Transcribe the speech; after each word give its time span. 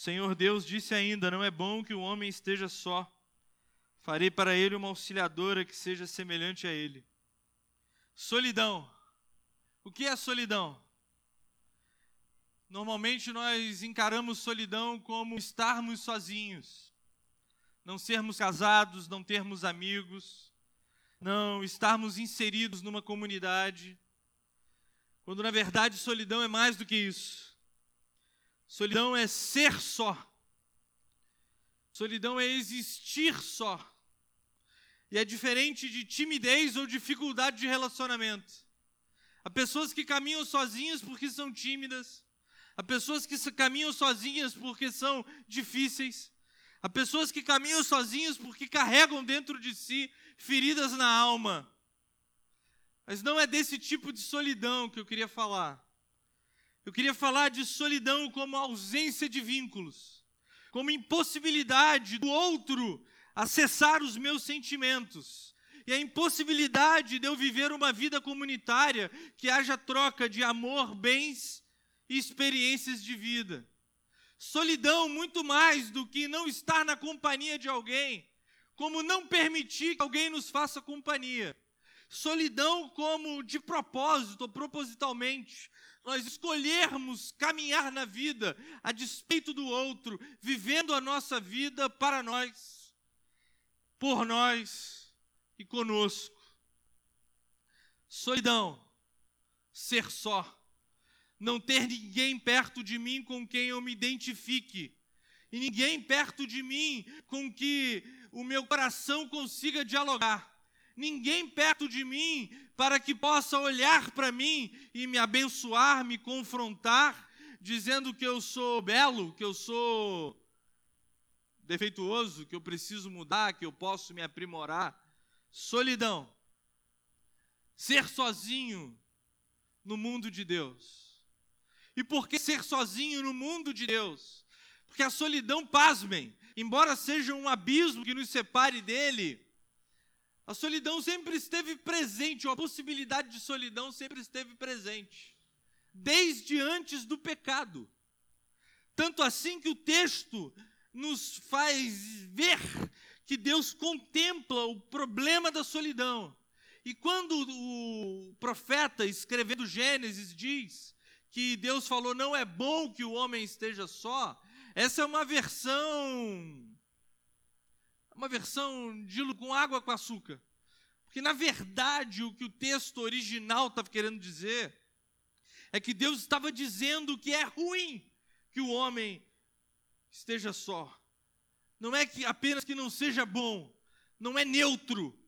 Senhor 0.00 0.34
Deus 0.34 0.64
disse 0.64 0.94
ainda: 0.94 1.30
Não 1.30 1.44
é 1.44 1.50
bom 1.50 1.84
que 1.84 1.92
o 1.92 2.00
homem 2.00 2.26
esteja 2.26 2.70
só. 2.70 3.06
Farei 4.00 4.30
para 4.30 4.56
ele 4.56 4.74
uma 4.74 4.88
auxiliadora 4.88 5.62
que 5.62 5.76
seja 5.76 6.06
semelhante 6.06 6.66
a 6.66 6.72
ele. 6.72 7.06
Solidão. 8.14 8.90
O 9.84 9.92
que 9.92 10.06
é 10.06 10.16
solidão? 10.16 10.82
Normalmente 12.66 13.30
nós 13.30 13.82
encaramos 13.82 14.38
solidão 14.38 14.98
como 14.98 15.36
estarmos 15.36 16.00
sozinhos, 16.00 16.94
não 17.84 17.98
sermos 17.98 18.38
casados, 18.38 19.06
não 19.06 19.22
termos 19.22 19.64
amigos, 19.64 20.50
não 21.20 21.62
estarmos 21.62 22.16
inseridos 22.16 22.80
numa 22.80 23.02
comunidade, 23.02 24.00
quando 25.24 25.42
na 25.42 25.50
verdade 25.50 25.98
solidão 25.98 26.42
é 26.42 26.48
mais 26.48 26.74
do 26.74 26.86
que 26.86 26.96
isso. 26.96 27.49
Solidão 28.70 29.16
é 29.16 29.26
ser 29.26 29.80
só. 29.80 30.16
Solidão 31.92 32.38
é 32.38 32.46
existir 32.46 33.34
só. 33.42 33.76
E 35.10 35.18
é 35.18 35.24
diferente 35.24 35.88
de 35.88 36.04
timidez 36.04 36.76
ou 36.76 36.86
dificuldade 36.86 37.58
de 37.58 37.66
relacionamento. 37.66 38.64
Há 39.42 39.50
pessoas 39.50 39.92
que 39.92 40.04
caminham 40.04 40.44
sozinhas 40.44 41.02
porque 41.02 41.28
são 41.28 41.52
tímidas. 41.52 42.24
Há 42.76 42.82
pessoas 42.84 43.26
que 43.26 43.36
caminham 43.50 43.92
sozinhas 43.92 44.54
porque 44.54 44.92
são 44.92 45.26
difíceis. 45.48 46.30
Há 46.80 46.88
pessoas 46.88 47.32
que 47.32 47.42
caminham 47.42 47.82
sozinhas 47.82 48.38
porque 48.38 48.68
carregam 48.68 49.24
dentro 49.24 49.58
de 49.58 49.74
si 49.74 50.12
feridas 50.36 50.92
na 50.92 51.08
alma. 51.08 51.68
Mas 53.04 53.20
não 53.20 53.38
é 53.38 53.48
desse 53.48 53.80
tipo 53.80 54.12
de 54.12 54.20
solidão 54.20 54.88
que 54.88 55.00
eu 55.00 55.04
queria 55.04 55.26
falar. 55.26 55.84
Eu 56.90 56.92
queria 56.92 57.14
falar 57.14 57.50
de 57.50 57.64
solidão 57.64 58.28
como 58.32 58.56
ausência 58.56 59.28
de 59.28 59.40
vínculos, 59.40 60.24
como 60.72 60.90
impossibilidade 60.90 62.18
do 62.18 62.26
outro 62.26 63.00
acessar 63.32 64.02
os 64.02 64.16
meus 64.16 64.42
sentimentos. 64.42 65.54
E 65.86 65.92
a 65.92 66.00
impossibilidade 66.00 67.20
de 67.20 67.28
eu 67.28 67.36
viver 67.36 67.70
uma 67.70 67.92
vida 67.92 68.20
comunitária 68.20 69.08
que 69.36 69.48
haja 69.48 69.78
troca 69.78 70.28
de 70.28 70.42
amor, 70.42 70.96
bens 70.96 71.62
e 72.08 72.18
experiências 72.18 73.04
de 73.04 73.14
vida. 73.14 73.64
Solidão 74.36 75.08
muito 75.08 75.44
mais 75.44 75.92
do 75.92 76.04
que 76.04 76.26
não 76.26 76.48
estar 76.48 76.84
na 76.84 76.96
companhia 76.96 77.56
de 77.56 77.68
alguém, 77.68 78.28
como 78.74 79.00
não 79.00 79.28
permitir 79.28 79.94
que 79.94 80.02
alguém 80.02 80.28
nos 80.28 80.50
faça 80.50 80.82
companhia. 80.82 81.56
Solidão 82.08 82.88
como 82.88 83.44
de 83.44 83.60
propósito, 83.60 84.40
ou 84.40 84.48
propositalmente, 84.48 85.69
nós 86.04 86.26
escolhermos 86.26 87.32
caminhar 87.32 87.92
na 87.92 88.04
vida 88.04 88.56
a 88.82 88.92
despeito 88.92 89.52
do 89.52 89.66
outro, 89.66 90.18
vivendo 90.40 90.94
a 90.94 91.00
nossa 91.00 91.40
vida 91.40 91.88
para 91.90 92.22
nós 92.22 92.80
por 94.00 94.24
nós 94.24 95.14
e 95.58 95.64
conosco. 95.64 96.40
Solidão, 98.08 98.82
ser 99.70 100.10
só, 100.10 100.42
não 101.38 101.60
ter 101.60 101.86
ninguém 101.86 102.36
perto 102.38 102.82
de 102.82 102.98
mim 102.98 103.22
com 103.22 103.46
quem 103.46 103.68
eu 103.68 103.80
me 103.80 103.92
identifique, 103.92 104.96
e 105.52 105.60
ninguém 105.60 106.02
perto 106.02 106.46
de 106.46 106.62
mim 106.62 107.04
com 107.26 107.52
que 107.52 108.02
o 108.32 108.42
meu 108.42 108.66
coração 108.66 109.28
consiga 109.28 109.84
dialogar, 109.84 110.49
ninguém 111.00 111.48
perto 111.48 111.88
de 111.88 112.04
mim 112.04 112.50
para 112.76 113.00
que 113.00 113.14
possa 113.14 113.58
olhar 113.58 114.10
para 114.10 114.30
mim 114.30 114.70
e 114.92 115.06
me 115.06 115.16
abençoar, 115.16 116.04
me 116.04 116.18
confrontar, 116.18 117.28
dizendo 117.60 118.14
que 118.14 118.26
eu 118.26 118.40
sou 118.40 118.82
belo, 118.82 119.32
que 119.32 119.42
eu 119.42 119.54
sou 119.54 120.36
defeituoso, 121.62 122.46
que 122.46 122.54
eu 122.54 122.60
preciso 122.60 123.10
mudar, 123.10 123.54
que 123.54 123.64
eu 123.64 123.72
posso 123.72 124.12
me 124.12 124.22
aprimorar. 124.22 124.94
Solidão. 125.50 126.30
Ser 127.74 128.06
sozinho 128.06 128.98
no 129.82 129.96
mundo 129.96 130.30
de 130.30 130.44
Deus. 130.44 131.22
E 131.96 132.04
por 132.04 132.28
que 132.28 132.38
ser 132.38 132.62
sozinho 132.62 133.22
no 133.22 133.32
mundo 133.32 133.72
de 133.72 133.86
Deus? 133.86 134.44
Porque 134.86 135.02
a 135.02 135.10
solidão, 135.10 135.66
pasmem, 135.66 136.36
embora 136.56 136.94
seja 136.94 137.34
um 137.34 137.48
abismo 137.48 138.04
que 138.04 138.14
nos 138.14 138.28
separe 138.28 138.82
dele, 138.82 139.49
a 140.50 140.54
solidão 140.54 141.00
sempre 141.00 141.36
esteve 141.36 141.76
presente, 141.76 142.44
ou 142.44 142.52
a 142.52 142.56
possibilidade 142.56 143.28
de 143.28 143.38
solidão 143.38 143.92
sempre 143.92 144.20
esteve 144.20 144.52
presente, 144.56 145.32
desde 145.94 146.60
antes 146.60 147.04
do 147.04 147.16
pecado. 147.16 147.88
Tanto 148.96 149.22
assim 149.22 149.60
que 149.60 149.68
o 149.68 149.76
texto 149.76 150.52
nos 150.92 151.36
faz 151.48 152.24
ver 152.32 152.58
que 153.24 153.36
Deus 153.36 153.72
contempla 153.72 154.64
o 154.64 154.80
problema 154.80 155.52
da 155.52 155.62
solidão. 155.62 156.36
E 156.84 156.94
quando 156.94 157.46
o 157.48 158.34
profeta, 158.40 159.06
escrevendo 159.06 159.64
Gênesis, 159.64 160.34
diz 160.34 160.96
que 161.30 161.56
Deus 161.58 161.86
falou: 161.86 162.12
não 162.12 162.34
é 162.34 162.44
bom 162.44 162.92
que 162.92 163.04
o 163.04 163.12
homem 163.12 163.44
esteja 163.44 163.86
só, 163.86 164.36
essa 164.74 165.02
é 165.02 165.04
uma 165.04 165.24
versão. 165.24 166.69
Uma 168.20 168.28
versão 168.28 169.02
de 169.06 169.34
com 169.34 169.54
água 169.54 169.80
com 169.80 169.90
açúcar. 169.90 170.38
Porque, 171.06 171.22
na 171.22 171.32
verdade, 171.32 172.22
o 172.22 172.34
que 172.34 172.44
o 172.44 172.50
texto 172.50 172.98
original 172.98 173.68
estava 173.68 173.88
querendo 173.88 174.20
dizer 174.20 174.78
é 175.72 175.80
que 175.80 175.94
Deus 175.94 176.18
estava 176.18 176.52
dizendo 176.52 177.16
que 177.16 177.32
é 177.32 177.44
ruim 177.44 178.06
que 178.52 178.60
o 178.60 178.68
homem 178.68 179.26
esteja 180.10 180.52
só. 180.52 181.02
Não 181.80 181.96
é 181.96 182.04
que 182.04 182.26
apenas 182.26 182.62
que 182.62 182.74
não 182.74 182.90
seja 182.90 183.24
bom, 183.24 183.74
não 184.18 184.38
é 184.38 184.44
neutro, 184.44 185.18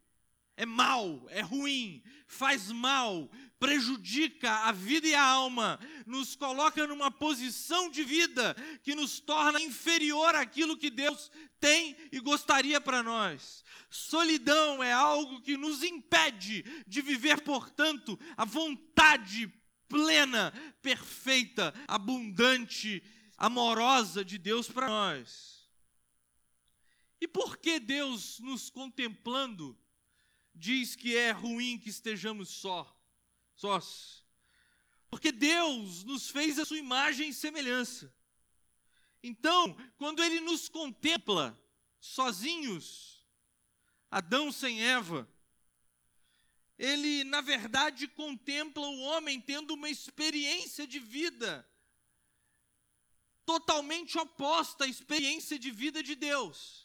é 0.56 0.66
mal, 0.66 1.26
é 1.30 1.40
ruim, 1.40 2.02
faz 2.26 2.70
mal, 2.70 3.30
prejudica 3.58 4.50
a 4.50 4.72
vida 4.72 5.06
e 5.06 5.14
a 5.14 5.22
alma, 5.22 5.78
nos 6.06 6.34
coloca 6.34 6.86
numa 6.86 7.10
posição 7.10 7.88
de 7.90 8.02
vida 8.02 8.54
que 8.82 8.94
nos 8.94 9.20
torna 9.20 9.60
inferior 9.60 10.34
àquilo 10.34 10.76
que 10.76 10.90
Deus 10.90 11.30
tem 11.60 11.96
e 12.10 12.20
gostaria 12.20 12.80
para 12.80 13.02
nós. 13.02 13.64
Solidão 13.88 14.82
é 14.82 14.92
algo 14.92 15.40
que 15.40 15.56
nos 15.56 15.82
impede 15.82 16.64
de 16.86 17.00
viver, 17.00 17.42
portanto, 17.42 18.18
a 18.36 18.44
vontade 18.44 19.52
plena, 19.88 20.52
perfeita, 20.80 21.74
abundante 21.86 23.02
amorosa 23.36 24.24
de 24.24 24.38
Deus 24.38 24.68
para 24.68 24.88
nós. 24.88 25.68
E 27.20 27.28
por 27.28 27.56
que 27.56 27.78
Deus, 27.78 28.40
nos 28.40 28.70
contemplando, 28.70 29.78
diz 30.54 30.94
que 30.94 31.16
é 31.16 31.30
ruim 31.30 31.78
que 31.78 31.88
estejamos 31.88 32.48
só, 32.48 32.96
sós? 33.54 34.24
Porque 35.10 35.30
Deus 35.30 36.04
nos 36.04 36.30
fez 36.30 36.58
a 36.58 36.64
sua 36.64 36.78
imagem 36.78 37.28
e 37.28 37.34
semelhança. 37.34 38.14
Então, 39.22 39.76
quando 39.96 40.22
Ele 40.22 40.40
nos 40.40 40.68
contempla 40.68 41.58
sozinhos, 42.00 43.24
Adão 44.10 44.50
sem 44.50 44.82
Eva, 44.82 45.28
Ele, 46.78 47.24
na 47.24 47.40
verdade, 47.40 48.08
contempla 48.08 48.82
o 48.82 49.00
homem 49.00 49.40
tendo 49.40 49.74
uma 49.74 49.88
experiência 49.88 50.86
de 50.86 50.98
vida 50.98 51.68
totalmente 53.44 54.18
oposta 54.18 54.84
à 54.84 54.88
experiência 54.88 55.58
de 55.58 55.70
vida 55.70 56.02
de 56.02 56.14
Deus. 56.14 56.81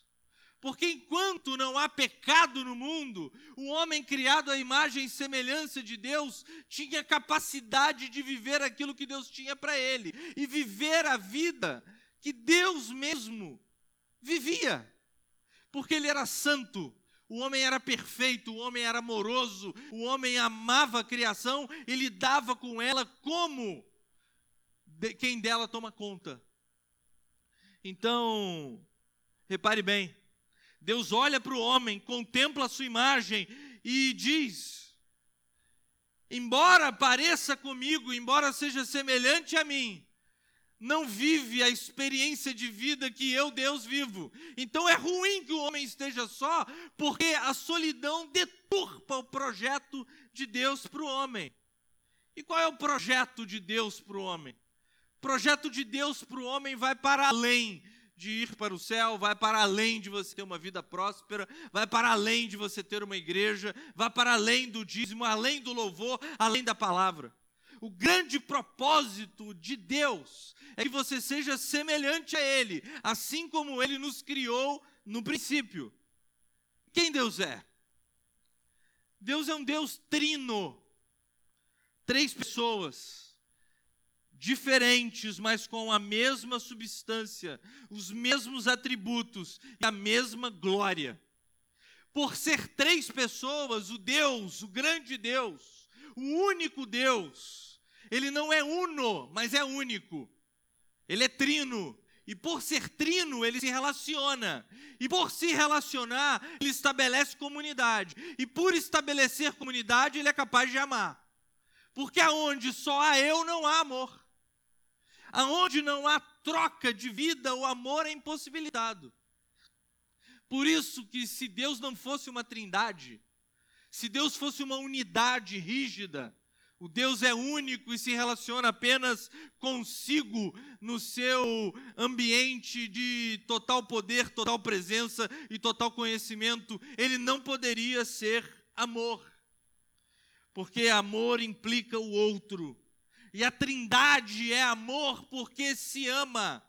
Porque 0.59 0.87
enquanto 0.87 1.55
não 1.55 1.77
há 1.77 1.87
pecado 1.87 2.63
no 2.65 2.75
mundo, 2.75 3.31
o 3.55 3.67
homem 3.67 4.03
criado 4.03 4.49
à 4.49 4.57
imagem 4.57 5.05
e 5.05 5.09
semelhança 5.09 5.83
de 5.83 5.95
Deus 5.95 6.43
tinha 6.67 7.03
capacidade 7.03 8.09
de 8.09 8.21
viver 8.23 8.61
aquilo 8.61 8.95
que 8.95 9.05
Deus 9.05 9.29
tinha 9.29 9.55
para 9.55 9.77
ele 9.77 10.13
e 10.35 10.47
viver 10.47 11.05
a 11.05 11.15
vida 11.15 11.83
que 12.19 12.33
Deus 12.33 12.89
mesmo 12.89 13.63
vivia. 14.19 14.91
Porque 15.71 15.93
ele 15.93 16.07
era 16.07 16.25
santo, 16.25 16.95
o 17.29 17.37
homem 17.37 17.61
era 17.61 17.79
perfeito, 17.79 18.51
o 18.51 18.57
homem 18.57 18.83
era 18.83 18.97
amoroso, 18.99 19.75
o 19.91 20.03
homem 20.03 20.39
amava 20.39 21.01
a 21.01 21.03
criação 21.03 21.69
e 21.85 21.95
lidava 21.95 22.55
com 22.55 22.81
ela 22.81 23.05
como 23.21 23.85
quem 25.19 25.39
dela 25.39 25.67
toma 25.67 25.91
conta. 25.91 26.41
Então, 27.83 28.83
repare 29.47 29.81
bem, 29.81 30.15
Deus 30.87 31.11
olha 31.11 31.37
para 31.37 31.53
o 31.53 31.59
homem, 31.59 31.99
contempla 31.99 32.65
a 32.65 32.69
sua 32.69 32.85
imagem 32.85 33.45
e 33.83 34.13
diz: 34.13 34.95
embora 36.31 36.93
pareça 36.93 37.57
comigo, 37.57 38.13
embora 38.13 38.53
seja 38.53 38.85
semelhante 38.85 39.57
a 39.57 39.65
mim, 39.65 40.07
não 40.79 41.05
vive 41.05 41.61
a 41.61 41.67
experiência 41.67 42.53
de 42.53 42.69
vida 42.69 43.11
que 43.11 43.33
eu, 43.33 43.51
Deus, 43.51 43.83
vivo. 43.83 44.31
Então 44.55 44.87
é 44.87 44.93
ruim 44.93 45.43
que 45.43 45.51
o 45.51 45.59
homem 45.59 45.83
esteja 45.83 46.25
só, 46.25 46.65
porque 46.95 47.25
a 47.41 47.53
solidão 47.53 48.25
deturpa 48.27 49.17
o 49.17 49.25
projeto 49.25 50.07
de 50.31 50.45
Deus 50.45 50.87
para 50.87 51.03
o 51.03 51.05
homem. 51.05 51.53
E 52.33 52.41
qual 52.41 52.61
é 52.61 52.67
o 52.67 52.77
projeto 52.77 53.45
de 53.45 53.59
Deus 53.59 53.99
para 53.99 54.15
o 54.15 54.23
homem? 54.23 54.55
O 55.17 55.19
projeto 55.19 55.69
de 55.69 55.83
Deus 55.83 56.23
para 56.23 56.39
o 56.39 56.45
homem 56.45 56.77
vai 56.77 56.95
para 56.95 57.27
além 57.27 57.83
de 58.17 58.31
ir 58.31 58.55
para 58.55 58.73
o 58.73 58.79
céu, 58.79 59.17
vai 59.17 59.35
para 59.35 59.61
além 59.61 60.01
de 60.01 60.09
você 60.09 60.35
ter 60.35 60.41
uma 60.41 60.57
vida 60.57 60.81
próspera, 60.81 61.47
vai 61.71 61.85
para 61.85 62.09
além 62.09 62.47
de 62.47 62.57
você 62.57 62.83
ter 62.83 63.03
uma 63.03 63.15
igreja, 63.15 63.75
vai 63.95 64.09
para 64.09 64.33
além 64.33 64.67
do 64.67 64.83
dízimo, 64.83 65.23
além 65.23 65.61
do 65.61 65.71
louvor, 65.71 66.19
além 66.39 66.63
da 66.63 66.73
palavra. 66.73 67.33
O 67.79 67.91
grande 67.91 68.39
propósito 68.39 69.53
de 69.53 69.75
Deus 69.75 70.55
é 70.75 70.81
que 70.83 70.89
você 70.89 71.21
seja 71.21 71.57
semelhante 71.57 72.35
a 72.35 72.41
Ele, 72.41 72.83
assim 73.03 73.47
como 73.47 73.83
Ele 73.83 73.99
nos 73.99 74.23
criou 74.23 74.83
no 75.05 75.21
princípio. 75.23 75.93
Quem 76.91 77.11
Deus 77.11 77.39
é? 77.39 77.63
Deus 79.21 79.47
é 79.47 79.53
um 79.53 79.63
Deus 79.63 80.01
trino. 80.09 80.81
Três 82.03 82.33
pessoas 82.33 83.26
diferentes, 84.37 85.39
mas 85.39 85.65
com 85.67 85.91
a 85.91 85.99
mesma 85.99 86.59
substância, 86.59 87.59
os 87.89 88.11
mesmos 88.11 88.67
atributos 88.67 89.59
e 89.79 89.85
a 89.85 89.91
mesma 89.91 90.49
glória. 90.49 91.19
Por 92.13 92.35
ser 92.35 92.67
três 92.69 93.09
pessoas, 93.11 93.89
o 93.89 93.97
Deus, 93.97 94.61
o 94.61 94.67
grande 94.67 95.17
Deus, 95.17 95.89
o 96.15 96.21
único 96.21 96.85
Deus, 96.85 97.79
ele 98.09 98.31
não 98.31 98.51
é 98.51 98.63
uno, 98.63 99.29
mas 99.33 99.53
é 99.53 99.63
único. 99.63 100.29
Ele 101.07 101.23
é 101.23 101.27
trino. 101.27 101.97
E 102.25 102.35
por 102.35 102.61
ser 102.61 102.89
trino, 102.89 103.45
ele 103.45 103.59
se 103.59 103.67
relaciona. 103.67 104.65
E 104.99 105.07
por 105.07 105.31
se 105.31 105.47
relacionar, 105.53 106.45
ele 106.59 106.69
estabelece 106.69 107.37
comunidade. 107.37 108.15
E 108.37 108.45
por 108.45 108.73
estabelecer 108.73 109.53
comunidade, 109.53 110.19
ele 110.19 110.27
é 110.27 110.33
capaz 110.33 110.69
de 110.69 110.77
amar. 110.77 111.25
Porque 111.93 112.19
aonde 112.19 112.73
só 112.73 112.99
há 113.01 113.19
eu, 113.19 113.45
não 113.45 113.65
há 113.65 113.79
amor. 113.79 114.26
Aonde 115.31 115.81
não 115.81 116.07
há 116.07 116.19
troca 116.19 116.93
de 116.93 117.09
vida, 117.09 117.53
o 117.53 117.65
amor 117.65 118.05
é 118.05 118.11
impossibilitado. 118.11 119.13
Por 120.49 120.65
isso 120.65 121.05
que 121.05 121.27
se 121.27 121.47
Deus 121.47 121.79
não 121.79 121.95
fosse 121.95 122.29
uma 122.29 122.43
trindade, 122.43 123.21
se 123.91 124.07
Deus 124.07 124.35
fosse 124.35 124.63
uma 124.63 124.77
unidade 124.77 125.57
rígida, 125.57 126.35
o 126.79 126.87
Deus 126.87 127.23
é 127.23 127.33
único 127.33 127.91
e 127.91 127.97
se 127.97 128.11
relaciona 128.11 128.67
apenas 128.67 129.31
consigo 129.57 130.57
no 130.79 130.99
seu 130.99 131.73
ambiente 131.97 132.87
de 132.87 133.43
total 133.47 133.81
poder, 133.83 134.29
total 134.29 134.59
presença 134.59 135.27
e 135.49 135.57
total 135.57 135.91
conhecimento. 135.91 136.79
Ele 136.95 137.17
não 137.17 137.41
poderia 137.41 138.05
ser 138.05 138.47
amor. 138.75 139.25
Porque 140.53 140.87
amor 140.89 141.41
implica 141.41 141.97
o 141.97 142.11
outro. 142.11 142.79
E 143.37 143.43
a 143.43 143.51
Trindade 143.51 144.51
é 144.51 144.63
amor 144.63 145.23
porque 145.25 145.75
se 145.75 146.07
ama. 146.07 146.67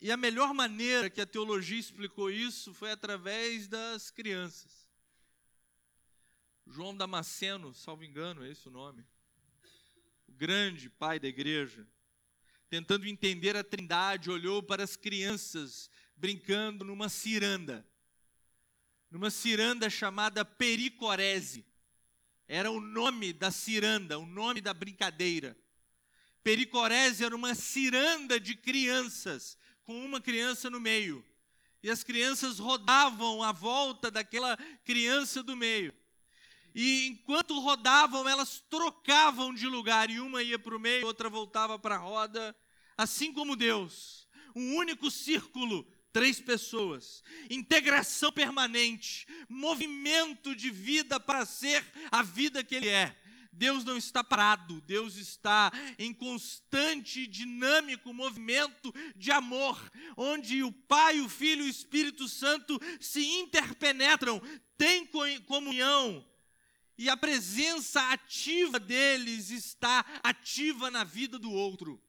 E 0.00 0.10
a 0.10 0.16
melhor 0.16 0.54
maneira 0.54 1.10
que 1.10 1.20
a 1.20 1.26
teologia 1.26 1.78
explicou 1.78 2.30
isso 2.30 2.72
foi 2.72 2.90
através 2.90 3.68
das 3.68 4.10
crianças. 4.10 4.88
João 6.66 6.96
Damasceno, 6.96 7.74
salvo 7.74 8.04
engano, 8.04 8.42
é 8.42 8.50
esse 8.50 8.66
o 8.68 8.70
nome. 8.70 9.04
O 10.26 10.32
grande 10.32 10.88
pai 10.88 11.20
da 11.20 11.28
igreja, 11.28 11.86
tentando 12.70 13.06
entender 13.06 13.54
a 13.54 13.62
Trindade, 13.62 14.30
olhou 14.30 14.62
para 14.62 14.82
as 14.82 14.96
crianças 14.96 15.90
brincando 16.16 16.86
numa 16.86 17.10
ciranda. 17.10 17.86
Numa 19.10 19.28
ciranda 19.28 19.90
chamada 19.90 20.42
Pericorese. 20.42 21.66
Era 22.48 22.70
o 22.70 22.80
nome 22.80 23.32
da 23.32 23.50
ciranda, 23.50 24.18
o 24.18 24.26
nome 24.26 24.60
da 24.60 24.72
brincadeira. 24.72 25.56
Pericorese 26.42 27.24
era 27.24 27.34
uma 27.34 27.54
ciranda 27.54 28.38
de 28.38 28.54
crianças, 28.54 29.58
com 29.82 30.04
uma 30.04 30.20
criança 30.20 30.70
no 30.70 30.80
meio. 30.80 31.24
E 31.82 31.90
as 31.90 32.04
crianças 32.04 32.58
rodavam 32.58 33.42
à 33.42 33.52
volta 33.52 34.10
daquela 34.10 34.56
criança 34.84 35.42
do 35.42 35.56
meio. 35.56 35.92
E 36.74 37.06
enquanto 37.06 37.58
rodavam, 37.58 38.28
elas 38.28 38.62
trocavam 38.68 39.54
de 39.54 39.66
lugar, 39.66 40.10
e 40.10 40.20
uma 40.20 40.42
ia 40.42 40.58
para 40.58 40.76
o 40.76 40.78
meio, 40.78 41.06
outra 41.06 41.28
voltava 41.30 41.78
para 41.78 41.94
a 41.96 41.98
roda, 41.98 42.54
assim 42.96 43.32
como 43.32 43.56
Deus. 43.56 44.28
Um 44.54 44.76
único 44.76 45.10
círculo, 45.10 45.86
três 46.16 46.40
pessoas, 46.40 47.22
integração 47.50 48.32
permanente, 48.32 49.26
movimento 49.50 50.56
de 50.56 50.70
vida 50.70 51.20
para 51.20 51.44
ser 51.44 51.84
a 52.10 52.22
vida 52.22 52.64
que 52.64 52.74
Ele 52.74 52.88
é. 52.88 53.14
Deus 53.52 53.84
não 53.84 53.98
está 53.98 54.24
parado, 54.24 54.80
Deus 54.86 55.16
está 55.16 55.70
em 55.98 56.14
constante, 56.14 57.26
dinâmico 57.26 58.14
movimento 58.14 58.94
de 59.14 59.30
amor, 59.30 59.78
onde 60.16 60.62
o 60.62 60.72
Pai, 60.72 61.20
o 61.20 61.28
Filho 61.28 61.64
e 61.64 61.66
o 61.66 61.70
Espírito 61.70 62.26
Santo 62.30 62.80
se 62.98 63.22
interpenetram, 63.22 64.40
têm 64.78 65.06
comunhão, 65.44 66.26
e 66.96 67.10
a 67.10 67.16
presença 67.18 68.00
ativa 68.10 68.80
deles 68.80 69.50
está 69.50 70.02
ativa 70.22 70.90
na 70.90 71.04
vida 71.04 71.38
do 71.38 71.52
outro. 71.52 72.02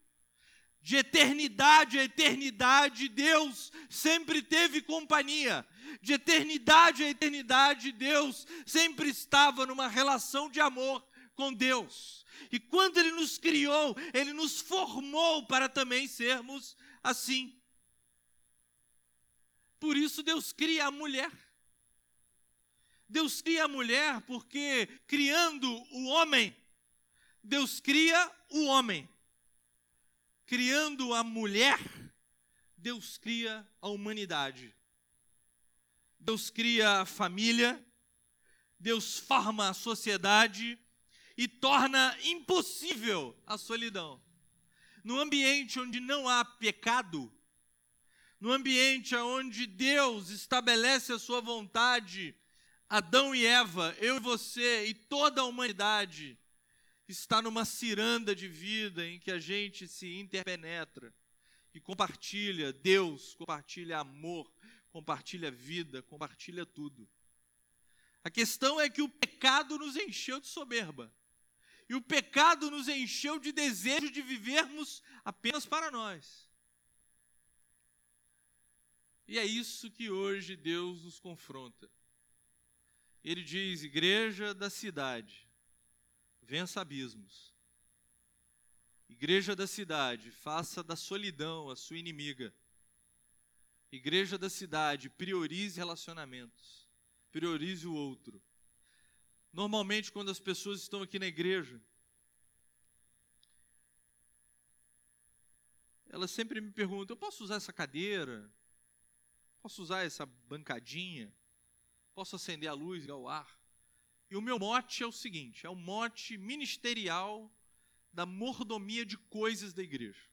De 0.81 0.95
eternidade 0.95 1.99
a 1.99 2.03
eternidade, 2.03 3.09
Deus 3.09 3.71
sempre 3.89 4.41
teve 4.41 4.81
companhia. 4.81 5.67
De 6.01 6.13
eternidade 6.13 7.03
a 7.03 7.09
eternidade, 7.09 7.91
Deus 7.91 8.47
sempre 8.65 9.09
estava 9.09 9.65
numa 9.65 9.87
relação 9.87 10.49
de 10.49 10.61
amor 10.61 11.05
com 11.35 11.53
Deus. 11.53 12.25
E 12.51 12.59
quando 12.59 12.97
Ele 12.97 13.11
nos 13.11 13.37
criou, 13.37 13.95
Ele 14.13 14.33
nos 14.33 14.61
formou 14.61 15.45
para 15.45 15.67
também 15.67 16.07
sermos 16.07 16.75
assim. 17.03 17.59
Por 19.79 19.95
isso, 19.95 20.23
Deus 20.23 20.51
cria 20.51 20.87
a 20.87 20.91
mulher. 20.91 21.31
Deus 23.09 23.41
cria 23.41 23.65
a 23.65 23.69
mulher 23.69 24.21
porque, 24.21 24.87
criando 25.07 25.69
o 25.91 26.05
homem, 26.07 26.55
Deus 27.43 27.79
cria 27.79 28.31
o 28.49 28.65
homem. 28.65 29.07
Criando 30.47 31.13
a 31.13 31.25
mulher, 31.25 31.77
Deus 32.77 33.17
cria 33.17 33.67
a 33.81 33.89
humanidade. 33.89 34.73
Deus 36.17 36.49
cria 36.49 37.01
a 37.01 37.05
família, 37.05 37.85
Deus 38.79 39.19
forma 39.19 39.67
a 39.67 39.73
sociedade 39.73 40.79
e 41.35 41.49
torna 41.49 42.17
impossível 42.23 43.37
a 43.45 43.57
solidão. 43.57 44.23
No 45.03 45.19
ambiente 45.19 45.81
onde 45.81 45.99
não 45.99 46.29
há 46.29 46.45
pecado, 46.45 47.29
no 48.39 48.53
ambiente 48.53 49.13
onde 49.17 49.65
Deus 49.65 50.29
estabelece 50.29 51.11
a 51.11 51.19
sua 51.19 51.41
vontade 51.41 52.33
Adão 52.87 53.35
e 53.35 53.45
Eva, 53.45 53.93
eu 53.99 54.15
e 54.15 54.19
você 54.21 54.85
e 54.85 54.93
toda 54.93 55.41
a 55.41 55.45
humanidade 55.45 56.39
está 57.07 57.41
numa 57.41 57.65
ciranda 57.65 58.35
de 58.35 58.47
vida 58.47 59.05
em 59.07 59.19
que 59.19 59.31
a 59.31 59.39
gente 59.39 59.87
se 59.87 60.15
interpenetra 60.15 61.13
e 61.73 61.79
compartilha 61.79 62.73
Deus, 62.73 63.33
compartilha 63.35 63.99
amor, 63.99 64.51
compartilha 64.89 65.49
vida, 65.51 66.01
compartilha 66.03 66.65
tudo. 66.65 67.07
A 68.23 68.29
questão 68.29 68.81
é 68.81 68.89
que 68.89 69.01
o 69.01 69.07
pecado 69.07 69.77
nos 69.77 69.95
encheu 69.95 70.39
de 70.39 70.47
soberba. 70.47 71.13
E 71.89 71.95
o 71.95 72.01
pecado 72.01 72.69
nos 72.69 72.89
encheu 72.89 73.39
de 73.39 73.53
desejo 73.53 74.11
de 74.11 74.21
vivermos 74.21 75.01
apenas 75.23 75.65
para 75.65 75.89
nós. 75.89 76.49
E 79.25 79.39
é 79.39 79.45
isso 79.45 79.89
que 79.89 80.09
hoje 80.09 80.57
Deus 80.57 81.03
nos 81.03 81.19
confronta. 81.19 81.89
Ele 83.23 83.43
diz: 83.43 83.83
Igreja 83.83 84.53
da 84.53 84.69
cidade, 84.69 85.46
vença 86.47 86.81
abismos. 86.81 87.53
Igreja 89.07 89.55
da 89.55 89.67
cidade, 89.67 90.31
faça 90.31 90.81
da 90.81 90.95
solidão 90.95 91.69
a 91.69 91.75
sua 91.75 91.97
inimiga. 91.97 92.53
Igreja 93.91 94.37
da 94.37 94.49
cidade, 94.49 95.09
priorize 95.09 95.77
relacionamentos, 95.77 96.89
priorize 97.31 97.85
o 97.85 97.93
outro. 97.93 98.41
Normalmente, 99.53 100.11
quando 100.11 100.31
as 100.31 100.39
pessoas 100.39 100.81
estão 100.81 101.01
aqui 101.01 101.19
na 101.19 101.27
igreja, 101.27 101.81
elas 106.09 106.31
sempre 106.31 106.59
me 106.61 106.71
perguntam: 106.71 107.13
eu 107.13 107.19
posso 107.19 107.43
usar 107.43 107.55
essa 107.55 107.71
cadeira? 107.71 108.49
Posso 109.61 109.81
usar 109.81 110.05
essa 110.05 110.25
bancadinha? 110.25 111.33
posso 112.17 112.35
acender 112.35 112.67
a 112.67 112.73
luz, 112.73 113.03
ligar 113.03 113.15
o 113.15 113.29
ar. 113.29 113.56
E 114.29 114.35
o 114.35 114.41
meu 114.41 114.59
mote 114.59 115.03
é 115.03 115.07
o 115.07 115.11
seguinte: 115.11 115.65
é 115.65 115.69
o 115.69 115.75
mote 115.75 116.37
ministerial 116.37 117.51
da 118.11 118.25
mordomia 118.25 119.05
de 119.05 119.17
coisas 119.17 119.73
da 119.73 119.81
igreja. 119.83 120.27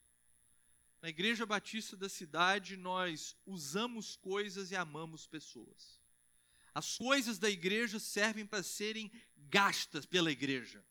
Na 1.02 1.10
Igreja 1.10 1.44
Batista 1.44 1.98
da 1.98 2.08
cidade, 2.08 2.78
nós 2.78 3.36
usamos 3.44 4.16
coisas 4.16 4.70
e 4.70 4.76
amamos 4.76 5.26
pessoas. 5.26 6.00
As 6.74 6.96
coisas 6.96 7.38
da 7.38 7.50
igreja 7.50 8.00
servem 8.00 8.46
para 8.46 8.62
serem 8.62 9.12
gastas 9.36 10.06
pela 10.06 10.32
igreja. 10.32 10.82